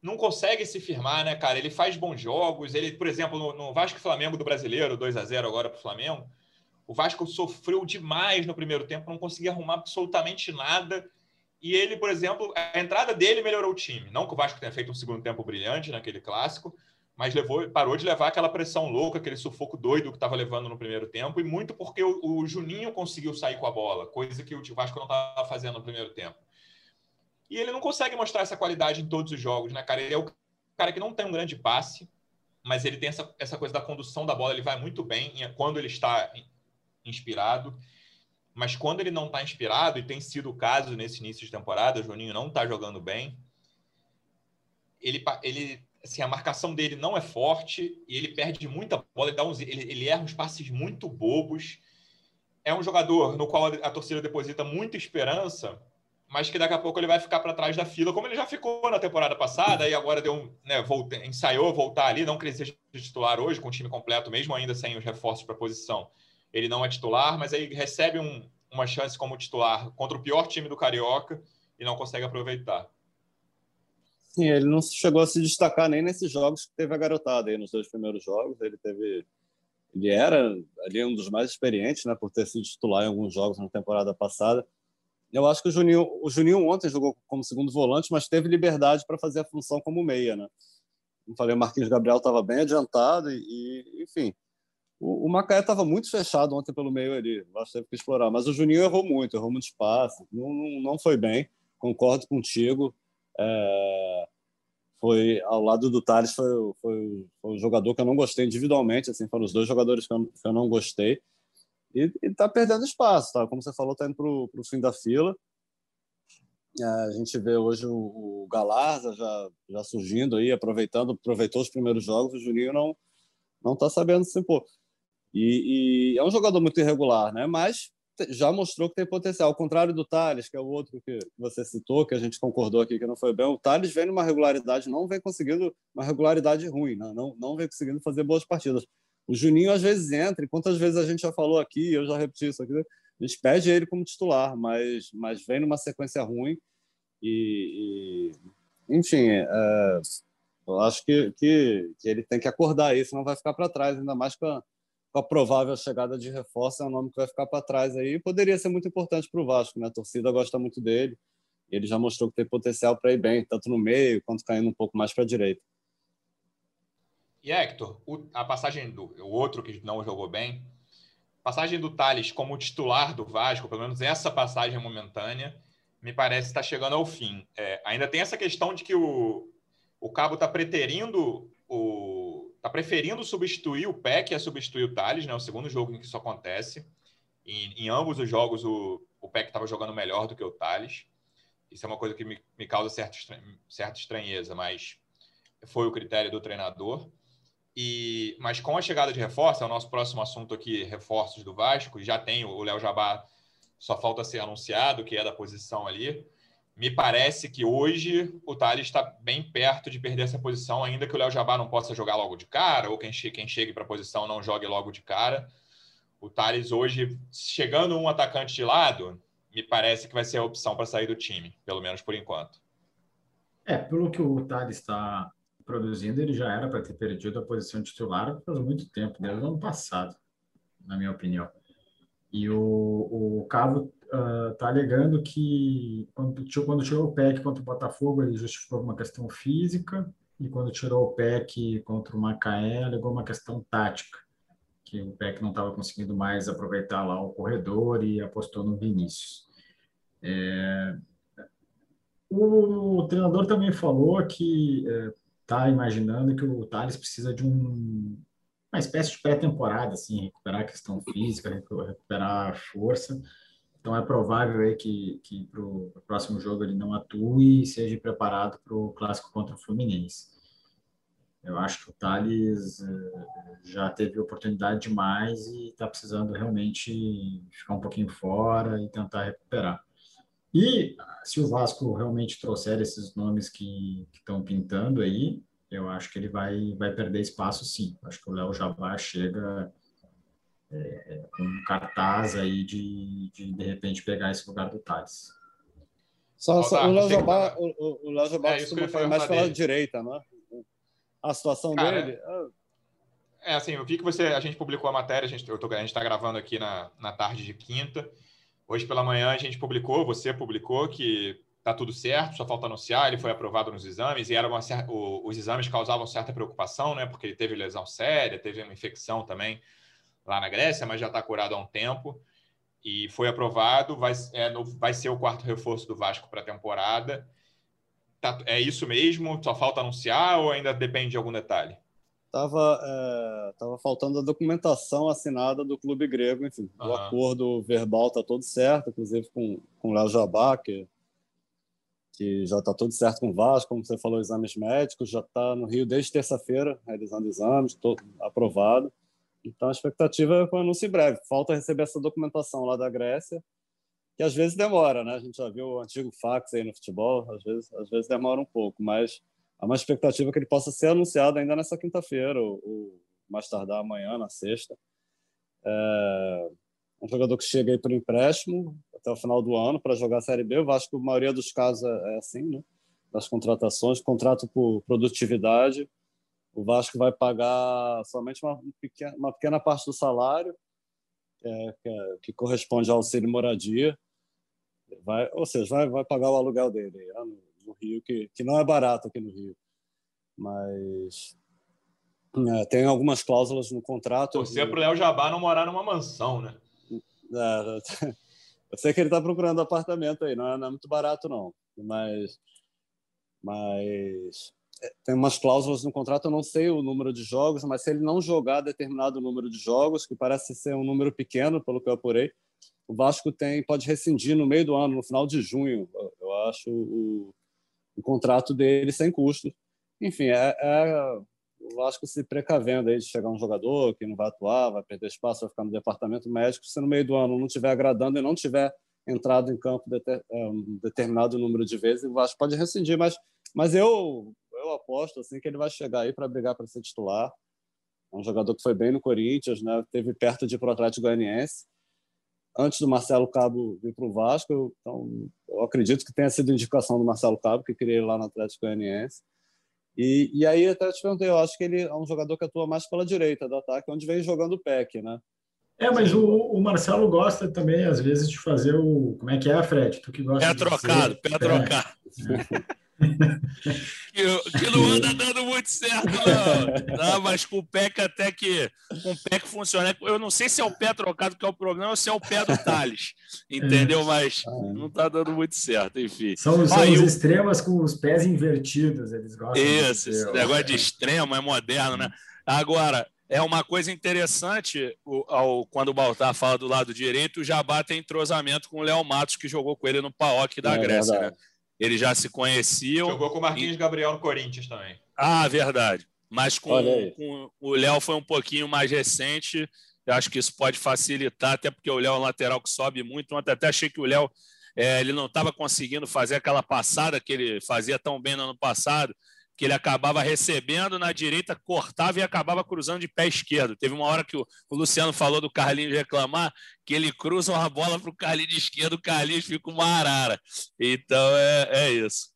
[0.06, 1.58] não consegue se firmar, né, cara?
[1.58, 2.76] Ele faz bons jogos.
[2.76, 5.82] Ele, por exemplo, no, no Vasco Flamengo do Brasileiro, 2 a 0 agora para o
[5.82, 6.30] Flamengo,
[6.86, 11.04] o Vasco sofreu demais no primeiro tempo, não conseguia arrumar absolutamente nada.
[11.60, 14.12] E ele, por exemplo, a entrada dele melhorou o time.
[14.12, 16.76] Não que o Vasco tenha feito um segundo tempo brilhante naquele clássico,
[17.18, 20.78] mas levou, parou de levar aquela pressão louca, aquele sufoco doido que estava levando no
[20.78, 24.54] primeiro tempo, e muito porque o, o, Juninho conseguiu sair com a bola, coisa que
[24.54, 26.38] o Vasco não estava fazendo no primeiro tempo.
[27.50, 30.02] E ele não consegue mostrar essa qualidade em todos os jogos, né, cara?
[30.02, 30.32] Ele é o
[30.78, 32.10] cara que não tem um grande passe,
[32.64, 35.78] mas ele tem essa, essa coisa da condução da bola, ele vai muito bem quando
[35.78, 36.32] ele está
[37.06, 37.78] inspirado.
[38.56, 42.00] mas quando ele não está inspirado, e tem sido o caso nesse início de temporada,
[42.00, 43.38] o Juninho não está jogando bem,
[45.02, 49.38] ele, ele assim, a marcação dele não é forte e ele perde muita bola, ele,
[49.38, 51.80] dá uns, ele, ele erra uns passes muito bobos.
[52.64, 55.80] É um jogador no qual a torcida deposita muita esperança,
[56.36, 58.46] mas que daqui a pouco ele vai ficar para trás da fila, como ele já
[58.46, 62.46] ficou na temporada passada, e agora deu um, né, volta, ensaiou voltar ali, não que
[62.46, 66.10] ele titular hoje, com o time completo, mesmo ainda sem os reforços para a posição.
[66.52, 70.46] Ele não é titular, mas aí recebe um, uma chance como titular contra o pior
[70.48, 71.42] time do Carioca
[71.80, 72.86] e não consegue aproveitar.
[74.34, 77.58] Sim, ele não chegou a se destacar nem nesses jogos que teve a garotada aí
[77.58, 78.60] nos dois primeiros jogos.
[78.60, 79.26] Ele teve,
[79.96, 80.54] ele era
[80.86, 84.14] ali um dos mais experientes, né, por ter sido titular em alguns jogos na temporada
[84.14, 84.68] passada.
[85.32, 89.04] Eu acho que o Juninho, o Juninho ontem jogou como segundo volante, mas teve liberdade
[89.06, 90.48] para fazer a função como meia, né?
[91.26, 94.34] Como falei, o Marquinhos Gabriel estava bem adiantado e, e enfim,
[95.00, 98.32] o, o Macaé estava muito fechado ontem pelo meio ali, acho que teve que explorar.
[98.32, 101.50] Mas o Juninho errou muito, errou muito espaço, não, não, não foi bem.
[101.78, 102.96] Concordo contigo.
[103.38, 104.28] É,
[105.00, 106.48] foi ao lado do Thales foi,
[106.82, 110.14] foi, foi um jogador que eu não gostei individualmente assim foram os dois jogadores que
[110.14, 111.22] eu, que eu não gostei
[111.96, 115.36] e está perdendo espaço tá como você falou está indo para o fim da fila
[116.80, 122.04] é, a gente vê hoje o, Galarza já já surgindo aí aproveitando aproveitou os primeiros
[122.04, 122.96] jogos o Juninho não
[123.64, 124.64] não está sabendo se impor
[125.34, 127.92] e, e, é um jogador muito irregular né mas
[128.30, 129.50] já mostrou que tem potencial.
[129.50, 132.82] Ao contrário do Thales, que é o outro que você citou, que a gente concordou
[132.82, 136.68] aqui que não foi bem, o Thales vem numa regularidade, não vem conseguindo uma regularidade
[136.68, 137.12] ruim, né?
[137.14, 138.86] não, não vem conseguindo fazer boas partidas.
[139.28, 142.18] O Juninho às vezes entra, e quantas vezes a gente já falou aqui, eu já
[142.18, 146.58] repeti isso aqui, a gente pede ele como titular, mas, mas vem numa sequência ruim
[147.22, 148.32] e,
[148.90, 150.02] e enfim, é,
[150.68, 153.98] eu acho que, que, que, ele tem que acordar isso, não vai ficar para trás,
[153.98, 154.64] ainda mais com a,
[155.12, 158.20] com a provável chegada de reforço, é um nome que vai ficar para trás aí.
[158.20, 159.88] Poderia ser muito importante para o Vasco, né?
[159.88, 161.18] A torcida gosta muito dele.
[161.72, 164.74] Ele já mostrou que tem potencial para ir bem, tanto no meio quanto caindo um
[164.74, 165.62] pouco mais para a direita.
[167.46, 170.66] E Hector, o, a passagem do o outro que não jogou bem,
[171.44, 175.56] passagem do Thales como titular do Vasco, pelo menos essa passagem momentânea,
[176.02, 177.48] me parece estar tá chegando ao fim.
[177.56, 179.48] É, ainda tem essa questão de que o,
[180.00, 185.36] o Cabo está preterindo o está preferindo substituir o PEC a substituir o Thales, né?
[185.36, 186.84] O segundo jogo em que isso acontece.
[187.46, 191.06] Em, ambos os jogos, o, o estava jogando melhor do que o Thales.
[191.70, 193.16] Isso é uma coisa que me, me causa certa,
[193.70, 194.98] certa estranheza, mas
[195.68, 197.08] foi o critério do treinador.
[197.76, 201.54] E, mas com a chegada de reforço, é o nosso próximo assunto aqui, reforços do
[201.54, 203.26] Vasco, já tem o Léo Jabá,
[203.78, 206.26] só falta ser anunciado, que é da posição ali
[206.76, 211.16] me parece que hoje o Thales está bem perto de perder essa posição, ainda que
[211.16, 213.84] o Léo Jabá não possa jogar logo de cara, ou quem, che quem chegue para
[213.84, 215.48] a posição não jogue logo de cara.
[216.20, 219.22] O Thales hoje, chegando um atacante de lado,
[219.54, 222.60] me parece que vai ser a opção para sair do time, pelo menos por enquanto.
[223.66, 225.32] É, pelo que o Thales está
[225.66, 229.48] produzindo, ele já era para ter perdido a posição titular faz muito tempo, desde o
[229.48, 230.16] ano passado,
[230.86, 231.50] na minha opinião.
[232.32, 237.66] E o, o Cavo está ah, alegando que quando, quando tirou o PEC contra o
[237.66, 243.12] Botafogo, ele justificou uma questão física, e quando tirou o PEC contra o Macaé, alegou
[243.12, 244.20] uma questão tática,
[244.84, 249.46] que o PEC não estava conseguindo mais aproveitar lá o corredor e apostou no Vinícius.
[250.22, 250.98] É...
[252.30, 254.86] O, o treinador também falou que
[255.46, 258.18] está imaginando que o Thales precisa de um,
[258.74, 263.22] uma espécie de pré-temporada, assim, recuperar a questão física, recuperar a força,
[263.80, 267.96] então é provável aí que, que para o próximo jogo ele não atue e seja
[268.00, 270.34] preparado para o clássico contra o Fluminense.
[271.44, 273.28] Eu acho que o Thales eh,
[273.64, 279.80] já teve oportunidade demais e está precisando realmente ficar um pouquinho fora e tentar recuperar.
[280.56, 286.18] E se o Vasco realmente trouxer esses nomes que estão pintando aí, eu acho que
[286.18, 287.98] ele vai, vai perder espaço sim.
[288.06, 289.70] Acho que o Léo Jabá chega
[290.72, 295.34] é, um cartaz aí de, de, de repente, pegar esse lugar do Thales.
[296.38, 300.02] Só, só o Léo Jabá, o, o Léo Jabá é, costuma fazer mais pela direita,
[300.02, 300.22] né?
[301.22, 302.18] A situação Cara, dele...
[302.24, 305.44] É, é, assim, eu vi que você, a gente publicou a matéria, a gente
[305.84, 308.10] está gravando aqui na, na tarde de quinta.
[308.68, 313.08] Hoje pela manhã a gente publicou, você publicou que tá tudo certo, só falta anunciar,
[313.08, 317.06] ele foi aprovado nos exames e era uma, o, os exames causavam certa preocupação, né?
[317.06, 319.62] Porque ele teve lesão séria, teve uma infecção também
[320.26, 322.22] lá na Grécia, mas já está curado há um tempo
[322.84, 323.98] e foi aprovado.
[323.98, 327.28] Vai, é, no, vai ser o quarto reforço do Vasco para a temporada.
[328.22, 329.42] Tá, é isso mesmo?
[329.44, 331.78] Só falta anunciar ou ainda depende de algum detalhe?
[332.36, 336.90] Estava é, tava faltando a documentação assinada do clube grego, enfim, uhum.
[336.90, 340.86] o acordo verbal está todo certo, inclusive com, com o Léo Jabá, que,
[342.12, 345.56] que já está tudo certo com o Vasco, como você falou, exames médicos, já está
[345.56, 348.92] no Rio desde terça-feira, realizando exames, todo aprovado.
[349.42, 351.20] Então, a expectativa é que o anúncio em breve.
[351.30, 353.44] Falta receber essa documentação lá da Grécia,
[354.18, 355.14] que às vezes demora, né?
[355.14, 358.42] A gente já viu o antigo fax aí no futebol, às vezes, às vezes demora
[358.42, 359.22] um pouco, mas
[359.60, 363.80] há uma expectativa que ele possa ser anunciado ainda nessa quinta-feira, ou, ou, mais tardar
[363.80, 364.78] amanhã, na sexta.
[365.66, 366.50] É
[367.02, 370.22] um jogador que chega aí por empréstimo até o final do ano para jogar a
[370.22, 370.58] Série B.
[370.58, 372.64] Eu acho que a maioria dos casos é, é assim, né?
[373.12, 375.90] Das contratações, contrato por produtividade.
[376.54, 380.56] O Vasco vai pagar somente uma pequena, uma pequena parte do salário,
[381.40, 383.98] que, é, que, é, que corresponde ao auxílio moradia.
[385.04, 388.60] Vai, ou seja, vai, vai pagar o aluguel dele no, no, Rio, que, que não
[388.60, 389.56] é barato aqui no Rio.
[390.38, 391.36] Mas
[392.36, 394.34] é, tem algumas cláusulas no contrato.
[394.34, 396.56] Torcer para o Léo Jabá não morar numa mansão, né?
[396.92, 397.80] É,
[398.72, 401.54] eu sei que ele está procurando apartamento aí, não é, não é muito barato, não.
[401.78, 402.38] Mas,
[403.42, 407.84] mas é, tem umas cláusulas no contrato, eu não sei o número de jogos, mas
[407.84, 411.82] se ele não jogar determinado número de jogos, que parece ser um número pequeno, pelo
[411.82, 412.32] que eu apurei,
[412.88, 416.70] o Vasco tem pode rescindir no meio do ano, no final de junho, eu acho,
[416.70, 417.34] o,
[417.96, 419.54] o contrato dele sem custo.
[420.02, 421.20] Enfim, é, é
[421.76, 425.42] Vasco se precavendo aí de chegar um jogador que não vai atuar, vai perder espaço,
[425.42, 428.36] vai ficar no departamento médico, se no meio do ano não estiver agradando e não
[428.36, 428.74] tiver
[429.08, 433.16] entrado em campo é, um determinado número de vezes, o Vasco pode rescindir, mas,
[433.54, 434.34] mas eu
[434.66, 437.32] eu aposto assim que ele vai chegar aí para brigar para ser titular.
[438.12, 439.84] É um jogador que foi bem no Corinthians, né?
[439.92, 441.66] Teve perto de ir para o Atlético Goianiense
[442.58, 444.74] antes do Marcelo Cabo vir para o Vasco.
[444.82, 445.10] Então,
[445.50, 448.66] eu acredito que tenha sido indicação do Marcelo Cabo que queria ir lá no Atlético
[448.66, 449.22] Goianiense.
[449.98, 452.68] E, e aí até te perguntei, eu acho que ele é um jogador que atua
[452.68, 455.20] mais pela direita do ataque, onde vem jogando o PEC, né?
[455.80, 459.18] É, mas o, o, Marcelo gosta também, às vezes, de fazer o.
[459.20, 460.00] Como é que é, Fred?
[460.00, 461.90] Tu que gosta pé trocado, pé trocado.
[464.14, 466.98] que, que, não anda dando muito certo, não.
[466.98, 468.72] não mas com o PEC até que
[469.04, 469.96] com o PEC funciona.
[470.02, 472.14] Eu não sei se é o pé trocado que é o problema ou se é
[472.14, 473.14] o pé do Thales.
[473.50, 474.04] Entendeu?
[474.06, 476.36] Mas não está dando muito certo, enfim.
[476.38, 479.62] São, são os extremos com os pés invertidos, eles gostam.
[479.62, 482.10] Isso, esse negócio de extremo é moderno, né?
[482.46, 487.44] Agora, é uma coisa interessante o, ao, quando o Baltar fala do lado direito, o
[487.44, 490.78] Jabá tem entrosamento com o Léo Matos, que jogou com ele no PAOC da é,
[490.78, 491.32] Grécia, né?
[491.80, 493.10] Eles já se conheciam.
[493.10, 493.78] Jogou com o Marquinhos e...
[493.78, 495.00] Gabriel no Corinthians também.
[495.18, 496.08] Ah, verdade.
[496.30, 499.70] Mas com, com o Léo foi um pouquinho mais recente.
[500.06, 503.04] Eu acho que isso pode facilitar, até porque o Léo é um lateral que sobe
[503.04, 503.36] muito.
[503.36, 504.30] Ontem até achei que o Léo
[504.76, 508.58] é, ele não estava conseguindo fazer aquela passada que ele fazia tão bem no ano
[508.58, 509.16] passado
[509.58, 513.76] que ele acabava recebendo na direita, cortava e acabava cruzando de pé esquerdo.
[513.76, 516.54] Teve uma hora que o, Luciano falou do Carlinhos reclamar
[516.86, 520.40] que ele cruza uma bola para o Carlinhos de esquerda, o Carlinhos fica uma arara.
[520.80, 522.34] Então é, é isso.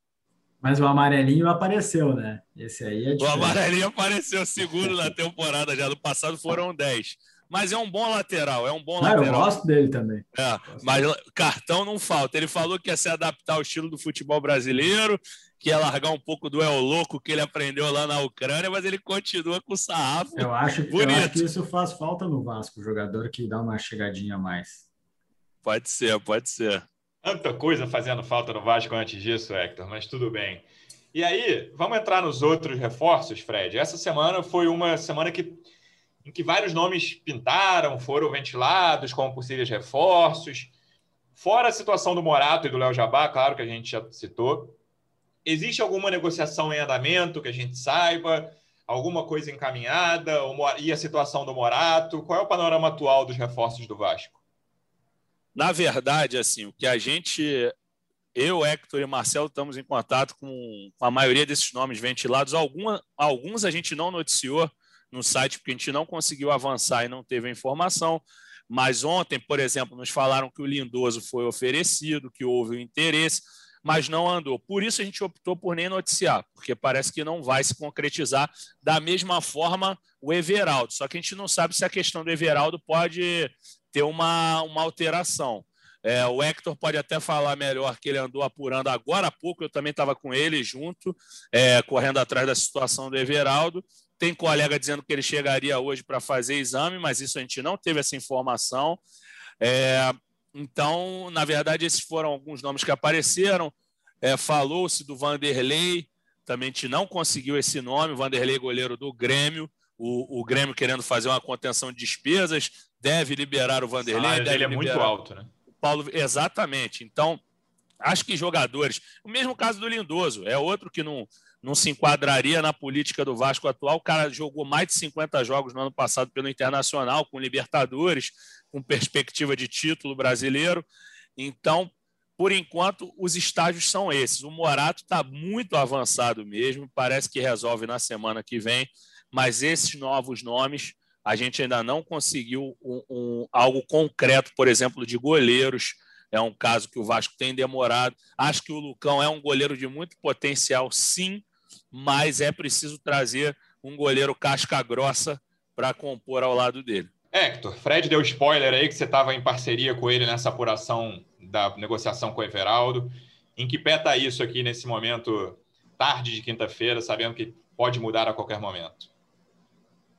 [0.61, 2.41] Mas o amarelinho apareceu, né?
[2.55, 3.15] Esse aí é.
[3.15, 7.17] O amarelinho apareceu segundo na temporada já do passado, foram 10
[7.49, 9.25] mas é um bom lateral, é um bom ah, lateral.
[9.25, 10.23] Eu gosto dele também.
[10.37, 11.03] É, mas
[11.33, 12.37] cartão não falta.
[12.37, 15.19] Ele falou que ia se adaptar ao estilo do futebol brasileiro,
[15.59, 18.85] que ia largar um pouco do El Louco que ele aprendeu lá na Ucrânia, mas
[18.85, 20.31] ele continua com o sarrafo.
[20.39, 23.77] Eu acho, eu acho que isso faz falta no Vasco, o jogador que dá uma
[23.77, 24.87] chegadinha a mais.
[25.61, 26.81] Pode ser, pode ser.
[27.21, 30.63] Tanta coisa fazendo falta no Vasco antes disso, Hector, mas tudo bem.
[31.13, 33.77] E aí, vamos entrar nos outros reforços, Fred.
[33.77, 35.59] Essa semana foi uma semana que
[36.25, 40.69] em que vários nomes pintaram, foram ventilados como possíveis reforços.
[41.33, 44.78] Fora a situação do Morato e do Léo Jabá, claro que a gente já citou.
[45.45, 48.51] Existe alguma negociação em andamento que a gente saiba?
[48.85, 50.39] Alguma coisa encaminhada?
[50.77, 52.23] E a situação do Morato?
[52.23, 54.39] Qual é o panorama atual dos reforços do Vasco?
[55.55, 57.71] Na verdade, assim, o que a gente
[58.35, 62.53] eu, Hector e Marcelo estamos em contato com a maioria desses nomes ventilados.
[62.53, 64.69] Alguma, alguns a gente não noticiou
[65.11, 68.21] no site, porque a gente não conseguiu avançar e não teve a informação.
[68.67, 73.41] Mas ontem, por exemplo, nos falaram que o Lindoso foi oferecido, que houve o interesse,
[73.83, 74.59] mas não andou.
[74.59, 78.49] Por isso a gente optou por nem noticiar, porque parece que não vai se concretizar
[78.81, 80.93] da mesma forma o Everaldo.
[80.93, 83.49] Só que a gente não sabe se a questão do Everaldo pode
[83.91, 85.63] ter uma, uma alteração.
[86.01, 89.69] É, o Hector pode até falar melhor que ele andou apurando agora há pouco, eu
[89.69, 91.15] também estava com ele junto,
[91.51, 93.83] é, correndo atrás da situação do Everaldo,
[94.17, 97.77] tem colega dizendo que ele chegaria hoje para fazer exame, mas isso a gente não
[97.77, 98.97] teve essa informação.
[99.61, 100.13] É,
[100.53, 103.71] então, na verdade, esses foram alguns nomes que apareceram.
[104.21, 106.07] É, Falou-se do Vanderlei,
[106.45, 109.69] também não conseguiu esse nome, Vanderlei goleiro do Grêmio.
[109.97, 114.39] o, o Grêmio querendo fazer uma contenção de despesas, deve liberar o Vanderlei.
[114.39, 115.45] ele é muito alto, né?
[115.65, 117.03] O Paulo, exatamente.
[117.03, 117.39] Então,
[117.99, 119.01] acho que jogadores.
[119.23, 121.27] O mesmo caso do Lindoso, é outro que não,
[121.61, 123.97] não se enquadraria na política do Vasco atual.
[123.97, 128.31] O cara jogou mais de 50 jogos no ano passado pelo Internacional, com Libertadores,
[128.71, 130.85] com perspectiva de título brasileiro.
[131.37, 131.91] Então,
[132.37, 134.43] por enquanto, os estágios são esses.
[134.43, 138.87] O Morato está muito avançado mesmo, parece que resolve na semana que vem,
[139.29, 140.93] mas esses novos nomes
[141.23, 145.95] a gente ainda não conseguiu um, um, algo concreto, por exemplo, de goleiros.
[146.31, 148.15] É um caso que o Vasco tem demorado.
[148.37, 151.43] Acho que o Lucão é um goleiro de muito potencial, sim,
[151.91, 155.41] mas é preciso trazer um goleiro casca grossa
[155.75, 157.09] para compor ao lado dele.
[157.31, 161.75] Hector, Fred deu spoiler aí que você estava em parceria com ele nessa apuração da
[161.77, 163.11] negociação com o Everaldo.
[163.55, 165.57] Em que pé está isso aqui nesse momento,
[165.97, 169.09] tarde de quinta-feira, sabendo que pode mudar a qualquer momento?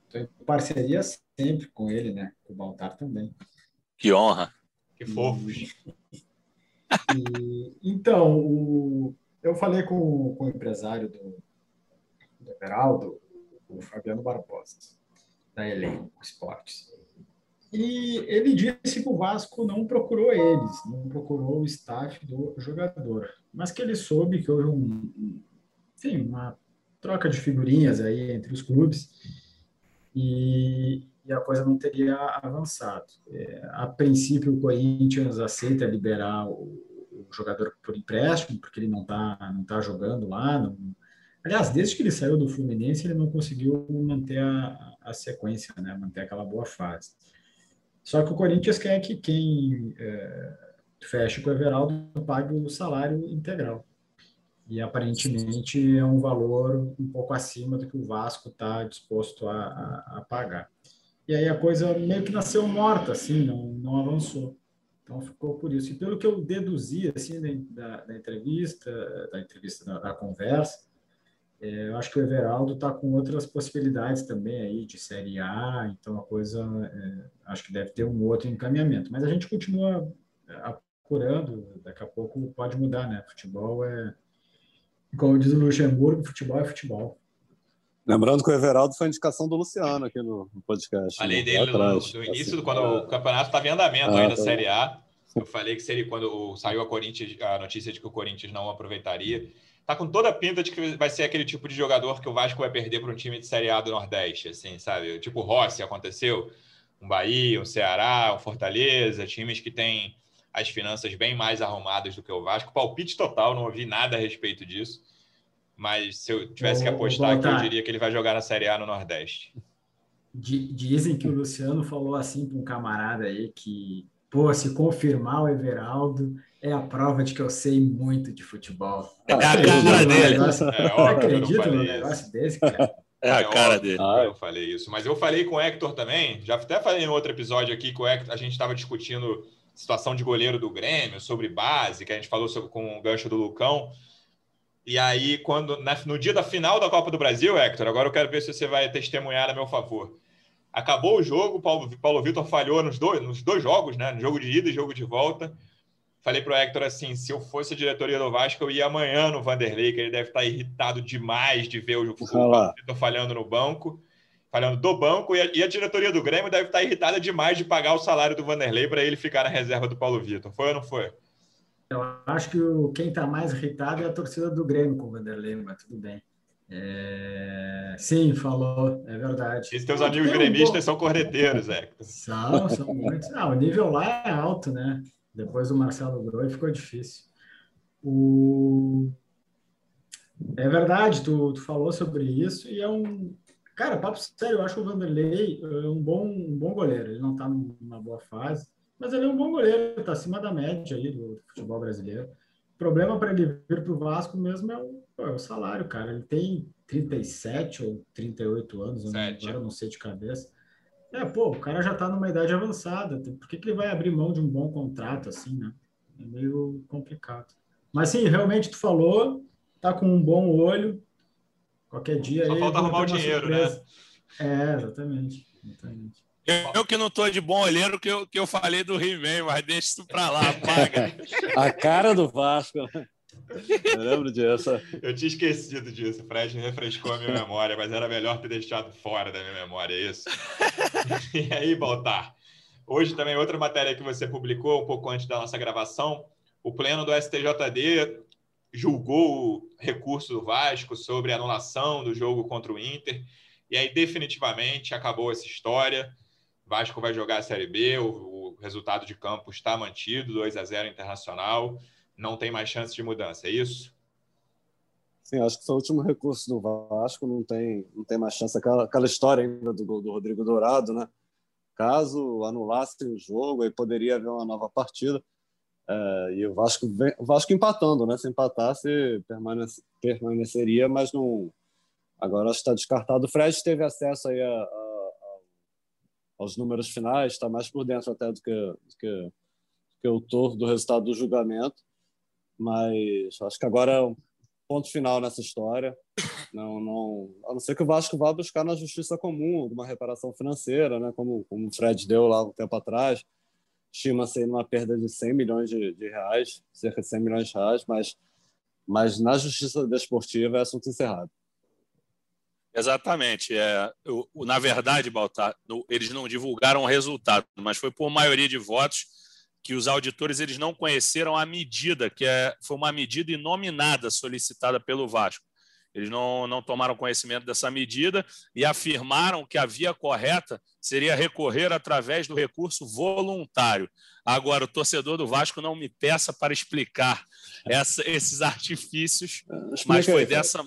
[0.07, 2.31] Estou em parceria sempre com ele, né?
[2.43, 3.33] Com o Baltar também.
[3.97, 4.53] Que honra.
[4.95, 5.75] Que fofos.
[7.15, 11.41] E, então, o, eu falei com, com o empresário do,
[12.51, 13.21] do Everaldo,
[13.69, 14.77] o Fabiano Barbosa,
[15.55, 16.91] da Elenco Esportes.
[17.73, 23.29] E ele disse que o Vasco não procurou eles, não procurou o staff do jogador,
[23.53, 25.41] mas que ele soube que houve um,
[25.95, 26.57] enfim, uma
[26.99, 29.09] troca de figurinhas aí entre os clubes
[30.13, 33.05] e, e a coisa não teria avançado.
[33.29, 39.01] É, a princípio, o Corinthians aceita liberar o, o jogador por empréstimo, porque ele não
[39.01, 40.59] está não tá jogando lá.
[40.59, 40.77] Não...
[41.43, 45.97] Aliás, desde que ele saiu do Fluminense, ele não conseguiu manter a, a sequência, né?
[45.97, 47.11] manter aquela boa fase.
[48.03, 50.57] Só que o Corinthians quer que quem é,
[51.03, 51.93] feche com o Everaldo
[52.25, 53.85] pague o salário integral.
[54.67, 59.53] E aparentemente é um valor um pouco acima do que o Vasco está disposto a,
[59.53, 60.69] a, a, pagar.
[61.27, 64.57] E aí a coisa meio que nasceu morta, assim, não, não avançou.
[65.03, 65.91] Então ficou por isso.
[65.91, 68.91] E pelo que eu deduzi assim da, da entrevista,
[69.31, 70.79] da entrevista da, da conversa,
[71.61, 75.95] é, eu acho que o Everaldo está com outras possibilidades também aí de Série A,
[75.99, 76.59] então a coisa
[76.91, 79.11] é, acho que deve ter um outro encaminhamento.
[79.11, 80.11] Mas a gente continua
[80.49, 83.23] é, apurando, daqui a pouco pode mudar, né?
[83.29, 84.13] Futebol é,
[85.17, 87.19] como diz o Luxemburgo, futebol é futebol.
[88.07, 91.15] Lembrando que o Everaldo foi indicação do Luciano aqui no, podcast.
[91.15, 91.43] Falei né?
[91.43, 94.41] dele no, no, início, do, quando o campeonato estava em andamento ah, ainda, tá.
[94.41, 94.99] Série A.
[95.35, 98.69] Eu falei que seria quando saiu a, Corinthians, a notícia de que o Corinthians não
[98.69, 99.49] aproveitaria
[99.91, 102.33] tá com toda a pinta de que vai ser aquele tipo de jogador que o
[102.33, 105.19] Vasco vai perder para um time de Série A do Nordeste, assim, sabe?
[105.19, 106.49] Tipo Rossi aconteceu,
[107.01, 110.15] um Bahia, um Ceará, um Fortaleza, times que têm
[110.53, 112.73] as finanças bem mais arrumadas do que o Vasco.
[112.73, 115.01] Palpite total, não ouvi nada a respeito disso.
[115.75, 118.69] Mas se eu tivesse que apostar aqui, eu diria que ele vai jogar na Série
[118.69, 119.53] A no Nordeste.
[120.33, 125.49] Dizem que o Luciano falou assim para um camarada aí que, pô, se confirmar o
[125.49, 129.09] Everaldo, é a prova de que eu sei muito de futebol.
[129.27, 129.61] É a cara
[130.05, 130.35] dele.
[130.37, 132.93] é, acredito num negócio desse, cara.
[133.23, 133.97] É a cara dele.
[133.99, 134.89] Ah, eu falei isso.
[134.91, 136.41] Mas eu falei com o Hector também.
[136.43, 139.43] Já até falei em outro episódio aqui que o Hector, a gente estava discutindo
[139.73, 143.27] situação de goleiro do Grêmio, sobre base, que a gente falou sobre, com o gancho
[143.27, 143.91] do Lucão.
[144.85, 148.11] E aí, quando na, no dia da final da Copa do Brasil, Hector, agora eu
[148.11, 150.19] quero ver se você vai testemunhar a meu favor.
[150.71, 154.11] Acabou o jogo, Paulo, Paulo Vitor falhou nos dois, nos dois jogos, né?
[154.11, 155.55] No jogo de ida e jogo de volta
[156.21, 159.43] falei pro Hector assim: se eu fosse a diretoria do Vasco, eu ia amanhã no
[159.43, 164.01] Vanderlei, que ele deve estar irritado demais de ver o Vitor falhando no banco,
[164.51, 167.65] falhando do banco, e a, e a, diretoria do Grêmio deve estar irritada demais de
[167.65, 170.51] pagar o salário do Vanderlei para ele ficar na reserva do Paulo Vitor.
[170.51, 171.11] Foi ou não foi?
[171.89, 175.11] Eu acho que o, quem está mais irritado é a torcida do Grêmio com o
[175.11, 176.21] Vanderlei, mas tudo bem.
[176.69, 177.95] É...
[177.97, 179.67] Sim, falou, é verdade.
[179.67, 181.97] Esses teus amigos um gremistas são corneteiros, Hector.
[181.99, 183.29] São, são muitos.
[183.33, 185.03] Ah, o nível lá é alto, né?
[185.33, 187.25] Depois do Marcelo Groi ficou difícil.
[188.03, 189.11] O...
[190.57, 193.35] É verdade, tu, tu, falou sobre isso e é um.
[193.75, 197.11] Cara, papo sério, eu acho que o Vanderlei é um bom, um bom goleiro.
[197.11, 198.67] Ele não está numa boa fase,
[198.99, 202.29] mas ele é um bom goleiro, está acima da média aí do, futebol brasileiro.
[202.75, 206.11] O problema para ele vir para o Vasco mesmo é o, é o, salário, cara.
[206.11, 210.51] Ele tem 37 ou 38 anos, agora não sei de cabeça.
[211.13, 213.19] É, pô, o cara já está numa idade avançada.
[213.37, 215.73] Por que, que ele vai abrir mão de um bom contrato assim, né?
[216.19, 217.53] É meio complicado.
[217.91, 219.45] Mas sim, realmente tu falou,
[219.81, 221.03] tá com um bom olho.
[221.89, 222.59] Qualquer dia Só aí.
[222.59, 223.67] falta arrumar o dinheiro, né?
[223.67, 223.85] surpresa.
[224.39, 224.71] né?
[224.71, 225.47] É, exatamente.
[225.63, 226.23] exatamente.
[226.73, 229.63] Eu que não tô de bom olheiro, que eu, que eu falei do He-Man, mas
[229.63, 231.15] deixa isso pra lá, paga.
[231.55, 232.79] A cara do Vasco.
[233.93, 234.69] Eu lembro disso.
[235.01, 236.23] Eu tinha esquecido disso.
[236.23, 239.93] O Fred refrescou a minha memória, mas era melhor ter deixado fora da minha memória
[239.93, 240.29] é isso.
[241.33, 242.35] E aí, Baltar?
[242.85, 246.25] Hoje também outra matéria que você publicou um pouco antes da nossa gravação.
[246.63, 248.19] O pleno do STJD
[248.73, 253.23] julgou o recurso do Vasco sobre a anulação do jogo contra o Inter.
[253.69, 256.11] E aí, definitivamente, acabou essa história.
[256.65, 260.57] O Vasco vai jogar a Série B, o, o resultado de campo está mantido, 2
[260.57, 261.77] a 0 internacional
[262.21, 263.93] não tem mais chance de mudança, é isso?
[265.23, 268.57] Sim, acho que foi o último recurso do Vasco, não tem, não tem mais chance.
[268.57, 271.09] Aquela, aquela história ainda do do Rodrigo Dourado, né?
[271.75, 275.23] Caso anulasse o jogo, aí poderia haver uma nova partida.
[275.89, 278.17] É, e o Vasco, vem, o Vasco empatando, né?
[278.17, 281.51] Se empatasse, permanece, permaneceria, mas não.
[282.19, 283.25] Agora está descartado.
[283.25, 285.11] O Fred teve acesso aí a, a,
[286.37, 289.33] aos números finais, está mais por dentro até do que, do que, do
[290.01, 291.81] que o torno do resultado do julgamento.
[292.61, 294.15] Mas acho que agora é um
[294.67, 295.97] ponto final nessa história.
[296.53, 300.31] Não, não, a não ser que o Vasco vá buscar na justiça comum alguma reparação
[300.33, 301.11] financeira, né?
[301.15, 303.23] como, como o Fred deu lá um tempo atrás.
[303.91, 307.83] Estima-se uma perda de 100 milhões de, de, reais, cerca de 100 milhões de reais,
[307.87, 308.15] mas,
[308.87, 311.31] mas na justiça desportiva é assunto encerrado.
[312.73, 313.57] Exatamente.
[313.57, 315.55] É, eu, na verdade, Baltar,
[315.89, 319.07] eles não divulgaram o resultado, mas foi por maioria de votos
[319.63, 324.79] que os auditores eles não conheceram a medida, que é, foi uma medida inominada solicitada
[324.79, 325.45] pelo Vasco.
[325.93, 331.73] Eles não, não tomaram conhecimento dessa medida e afirmaram que a via correta seria recorrer
[331.73, 333.89] através do recurso voluntário.
[334.25, 337.23] Agora, o torcedor do Vasco não me peça para explicar
[337.67, 339.43] essa, esses artifícios,
[339.85, 340.63] mas foi dessa.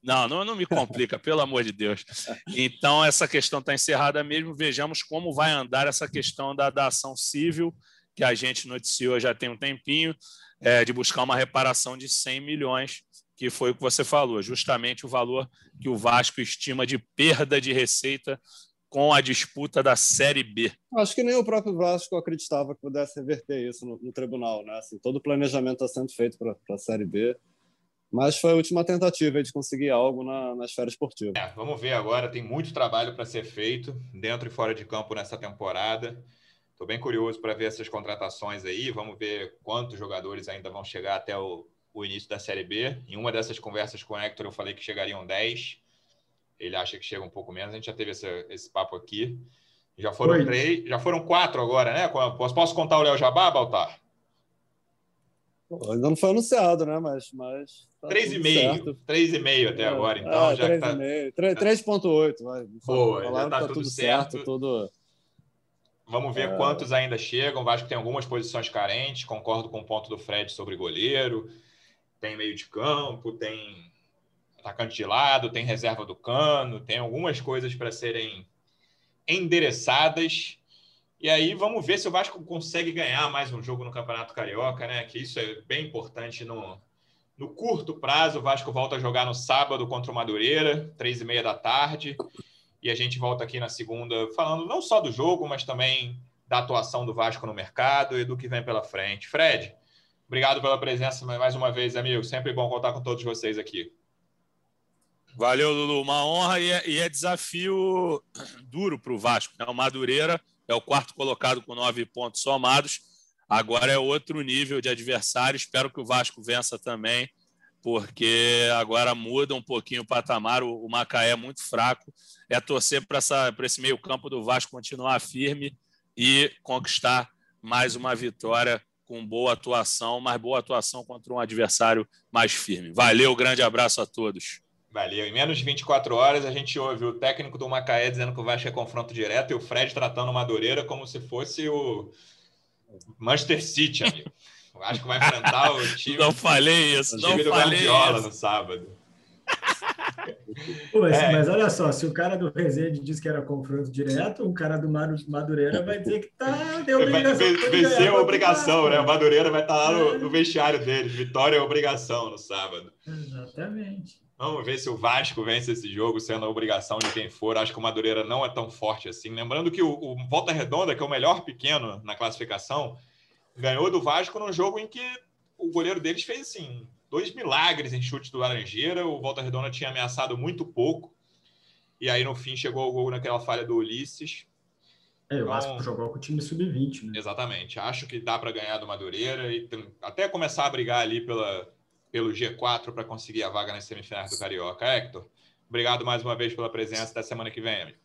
[0.00, 2.04] Não, não, não me complica, pelo amor de Deus.
[2.48, 4.54] Então, essa questão está encerrada mesmo.
[4.54, 7.74] Vejamos como vai andar essa questão da, da ação civil
[8.18, 10.12] que a gente noticiou já tem um tempinho,
[10.60, 13.02] é, de buscar uma reparação de 100 milhões,
[13.36, 15.48] que foi o que você falou, justamente o valor
[15.80, 18.40] que o Vasco estima de perda de receita
[18.88, 20.72] com a disputa da Série B.
[20.96, 24.64] Acho que nem o próprio Vasco acreditava que pudesse reverter isso no, no tribunal.
[24.64, 24.76] Né?
[24.78, 27.36] Assim, todo o planejamento está sendo feito para a Série B,
[28.10, 31.34] mas foi a última tentativa de conseguir algo na, na esfera esportiva.
[31.36, 35.14] É, vamos ver agora, tem muito trabalho para ser feito, dentro e fora de campo
[35.14, 36.20] nessa temporada.
[36.78, 38.92] Estou bem curioso para ver essas contratações aí.
[38.92, 43.02] Vamos ver quantos jogadores ainda vão chegar até o, o, início da Série B.
[43.08, 45.76] Em uma dessas conversas com o Hector, eu falei que chegariam 10.
[46.56, 47.72] Ele acha que chega um pouco menos.
[47.72, 49.36] A gente já teve esse, esse papo aqui.
[49.96, 50.44] Já foram Oi.
[50.44, 52.06] três, já foram quatro agora, né?
[52.06, 53.98] Posso, posso contar o Léo Jabá, Baltar?
[55.90, 57.00] ainda não foi anunciado, né?
[57.00, 57.32] Mas.
[57.32, 58.96] mas tá 3,5.
[59.04, 60.20] 3,5 até é, agora.
[60.20, 61.34] Então, é, já 3,5.
[61.34, 61.42] Tá...
[61.60, 62.66] 3,8, vai.
[62.86, 64.30] Boa, já tá, tá tudo, tudo certo.
[64.30, 64.88] certo tudo
[66.08, 66.56] Vamos ver é...
[66.56, 67.62] quantos ainda chegam.
[67.62, 69.24] O Vasco tem algumas posições carentes.
[69.24, 71.50] Concordo com o ponto do Fred sobre goleiro.
[72.20, 73.92] Tem meio de campo, tem
[74.58, 78.46] atacante de lado, tem reserva do cano, tem algumas coisas para serem
[79.26, 80.58] endereçadas.
[81.20, 84.86] E aí vamos ver se o Vasco consegue ganhar mais um jogo no Campeonato Carioca,
[84.86, 85.04] né?
[85.04, 86.80] Que isso é bem importante no,
[87.36, 88.38] no curto prazo.
[88.38, 92.16] O Vasco volta a jogar no sábado contra o Madureira, três e meia da tarde.
[92.82, 96.58] E a gente volta aqui na segunda falando não só do jogo, mas também da
[96.58, 99.28] atuação do Vasco no mercado e do que vem pela frente.
[99.28, 99.74] Fred,
[100.26, 102.24] obrigado pela presença mais uma vez, amigo.
[102.24, 103.92] Sempre bom contar com todos vocês aqui.
[105.34, 106.00] Valeu, Lulu.
[106.02, 108.22] Uma honra e é, e é desafio
[108.64, 109.54] duro para o Vasco.
[109.58, 109.64] Né?
[109.66, 113.00] O Madureira é o quarto colocado com nove pontos somados.
[113.48, 115.56] Agora é outro nível de adversário.
[115.56, 117.30] Espero que o Vasco vença também
[117.90, 120.62] porque agora muda um pouquinho o patamar.
[120.62, 122.12] O, o Macaé é muito fraco.
[122.46, 123.18] É torcer para
[123.64, 125.74] esse meio-campo do Vasco continuar firme
[126.14, 127.30] e conquistar
[127.62, 132.92] mais uma vitória com boa atuação, mas boa atuação contra um adversário mais firme.
[132.92, 134.60] Valeu, grande abraço a todos.
[134.90, 135.24] Valeu.
[135.24, 138.44] Em menos de 24 horas, a gente ouve o técnico do Macaé dizendo que o
[138.44, 142.12] Vasco é confronto direto e o Fred tratando o Madureira como se fosse o
[143.18, 144.30] Manchester City, amigo.
[144.82, 146.18] Acho que vai enfrentar o time.
[146.18, 148.98] Não falei isso, não do falei Guardiola no sábado.
[150.92, 151.32] Pô, mas, é.
[151.32, 154.76] mas, olha só, se o cara do Resende diz que era confronto direto, o cara
[154.76, 157.70] do Madureira vai dizer que tá de obrigação.
[157.70, 159.00] Venceu a obrigação, né?
[159.00, 161.08] O Madureira vai estar tá lá no, no vestiário dele.
[161.08, 162.92] Vitória é obrigação no sábado.
[163.06, 164.20] Exatamente.
[164.38, 167.56] Vamos ver se o Vasco vence esse jogo, sendo a obrigação de quem for.
[167.56, 169.30] Acho que o Madureira não é tão forte assim.
[169.30, 172.96] Lembrando que o, o Volta Redonda, que é o melhor pequeno na classificação,
[173.58, 175.04] ganhou do Vasco num jogo em que
[175.56, 179.06] o goleiro deles fez assim dois milagres em chute do Laranjeira.
[179.06, 181.14] O Volta Redonda tinha ameaçado muito pouco.
[182.00, 184.46] E aí, no fim, chegou o gol naquela falha do Ulisses.
[185.30, 187.18] É, o então, Vasco jogou com o time sub-20, né?
[187.18, 187.78] Exatamente.
[187.78, 189.68] Acho que dá para ganhar do Madureira e
[190.00, 191.68] até começar a brigar ali pela
[192.10, 194.86] pelo G4 para conseguir a vaga nas semifinais do Carioca.
[194.86, 195.28] Hector,
[195.68, 197.10] obrigado mais uma vez pela presença.
[197.10, 197.98] Até semana que vem, amigo.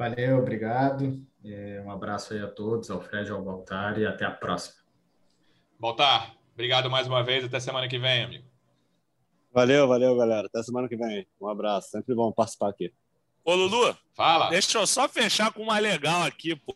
[0.00, 1.22] Valeu, obrigado.
[1.44, 4.76] É, um abraço aí a todos, ao Fred, ao Baltar e até a próxima.
[5.78, 7.44] Baltar, obrigado mais uma vez.
[7.44, 8.44] Até semana que vem, amigo.
[9.52, 10.46] Valeu, valeu, galera.
[10.46, 11.26] Até semana que vem.
[11.38, 11.90] Um abraço.
[11.90, 12.90] Sempre bom participar aqui.
[13.44, 13.94] Ô, Lulu.
[14.14, 14.48] Fala.
[14.48, 16.74] Deixa eu só fechar com uma legal aqui, pô.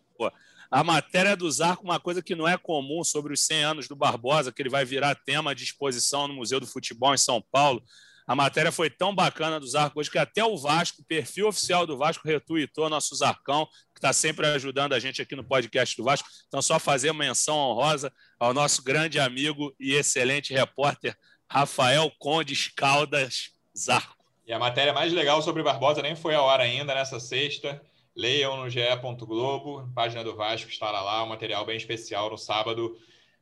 [0.71, 3.97] A matéria do Zarco, uma coisa que não é comum sobre os 100 anos do
[3.97, 7.83] Barbosa, que ele vai virar tema de exposição no Museu do Futebol em São Paulo.
[8.27, 11.87] A matéria foi tão bacana do Zarco hoje que até o Vasco, o perfil oficial
[11.87, 16.05] do Vasco, retuitou nosso Zarcão, que está sempre ajudando a gente aqui no podcast do
[16.05, 16.27] Vasco.
[16.49, 18.11] Então, só fazer menção honrosa
[18.41, 21.15] ao nosso grande amigo e excelente repórter
[21.51, 24.17] Rafael Condes Caldas Zarco.
[24.47, 27.81] E a matéria mais legal sobre Barbosa nem foi a hora ainda, nessa sexta.
[28.17, 28.81] Leiam no GE.
[29.21, 32.97] Globo, página do Vasco, estará lá, um material bem especial no sábado.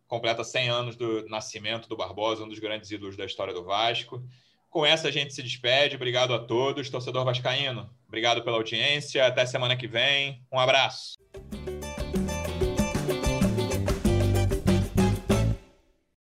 [0.09, 4.23] Completa 100 anos do nascimento do Barbosa, um dos grandes ídolos da história do Vasco.
[4.73, 5.97] Com essa a gente se despede.
[5.97, 6.89] Obrigado a todos.
[6.89, 9.27] Torcedor Vascaíno, obrigado pela audiência.
[9.27, 10.43] Até semana que vem.
[10.51, 11.13] Um abraço.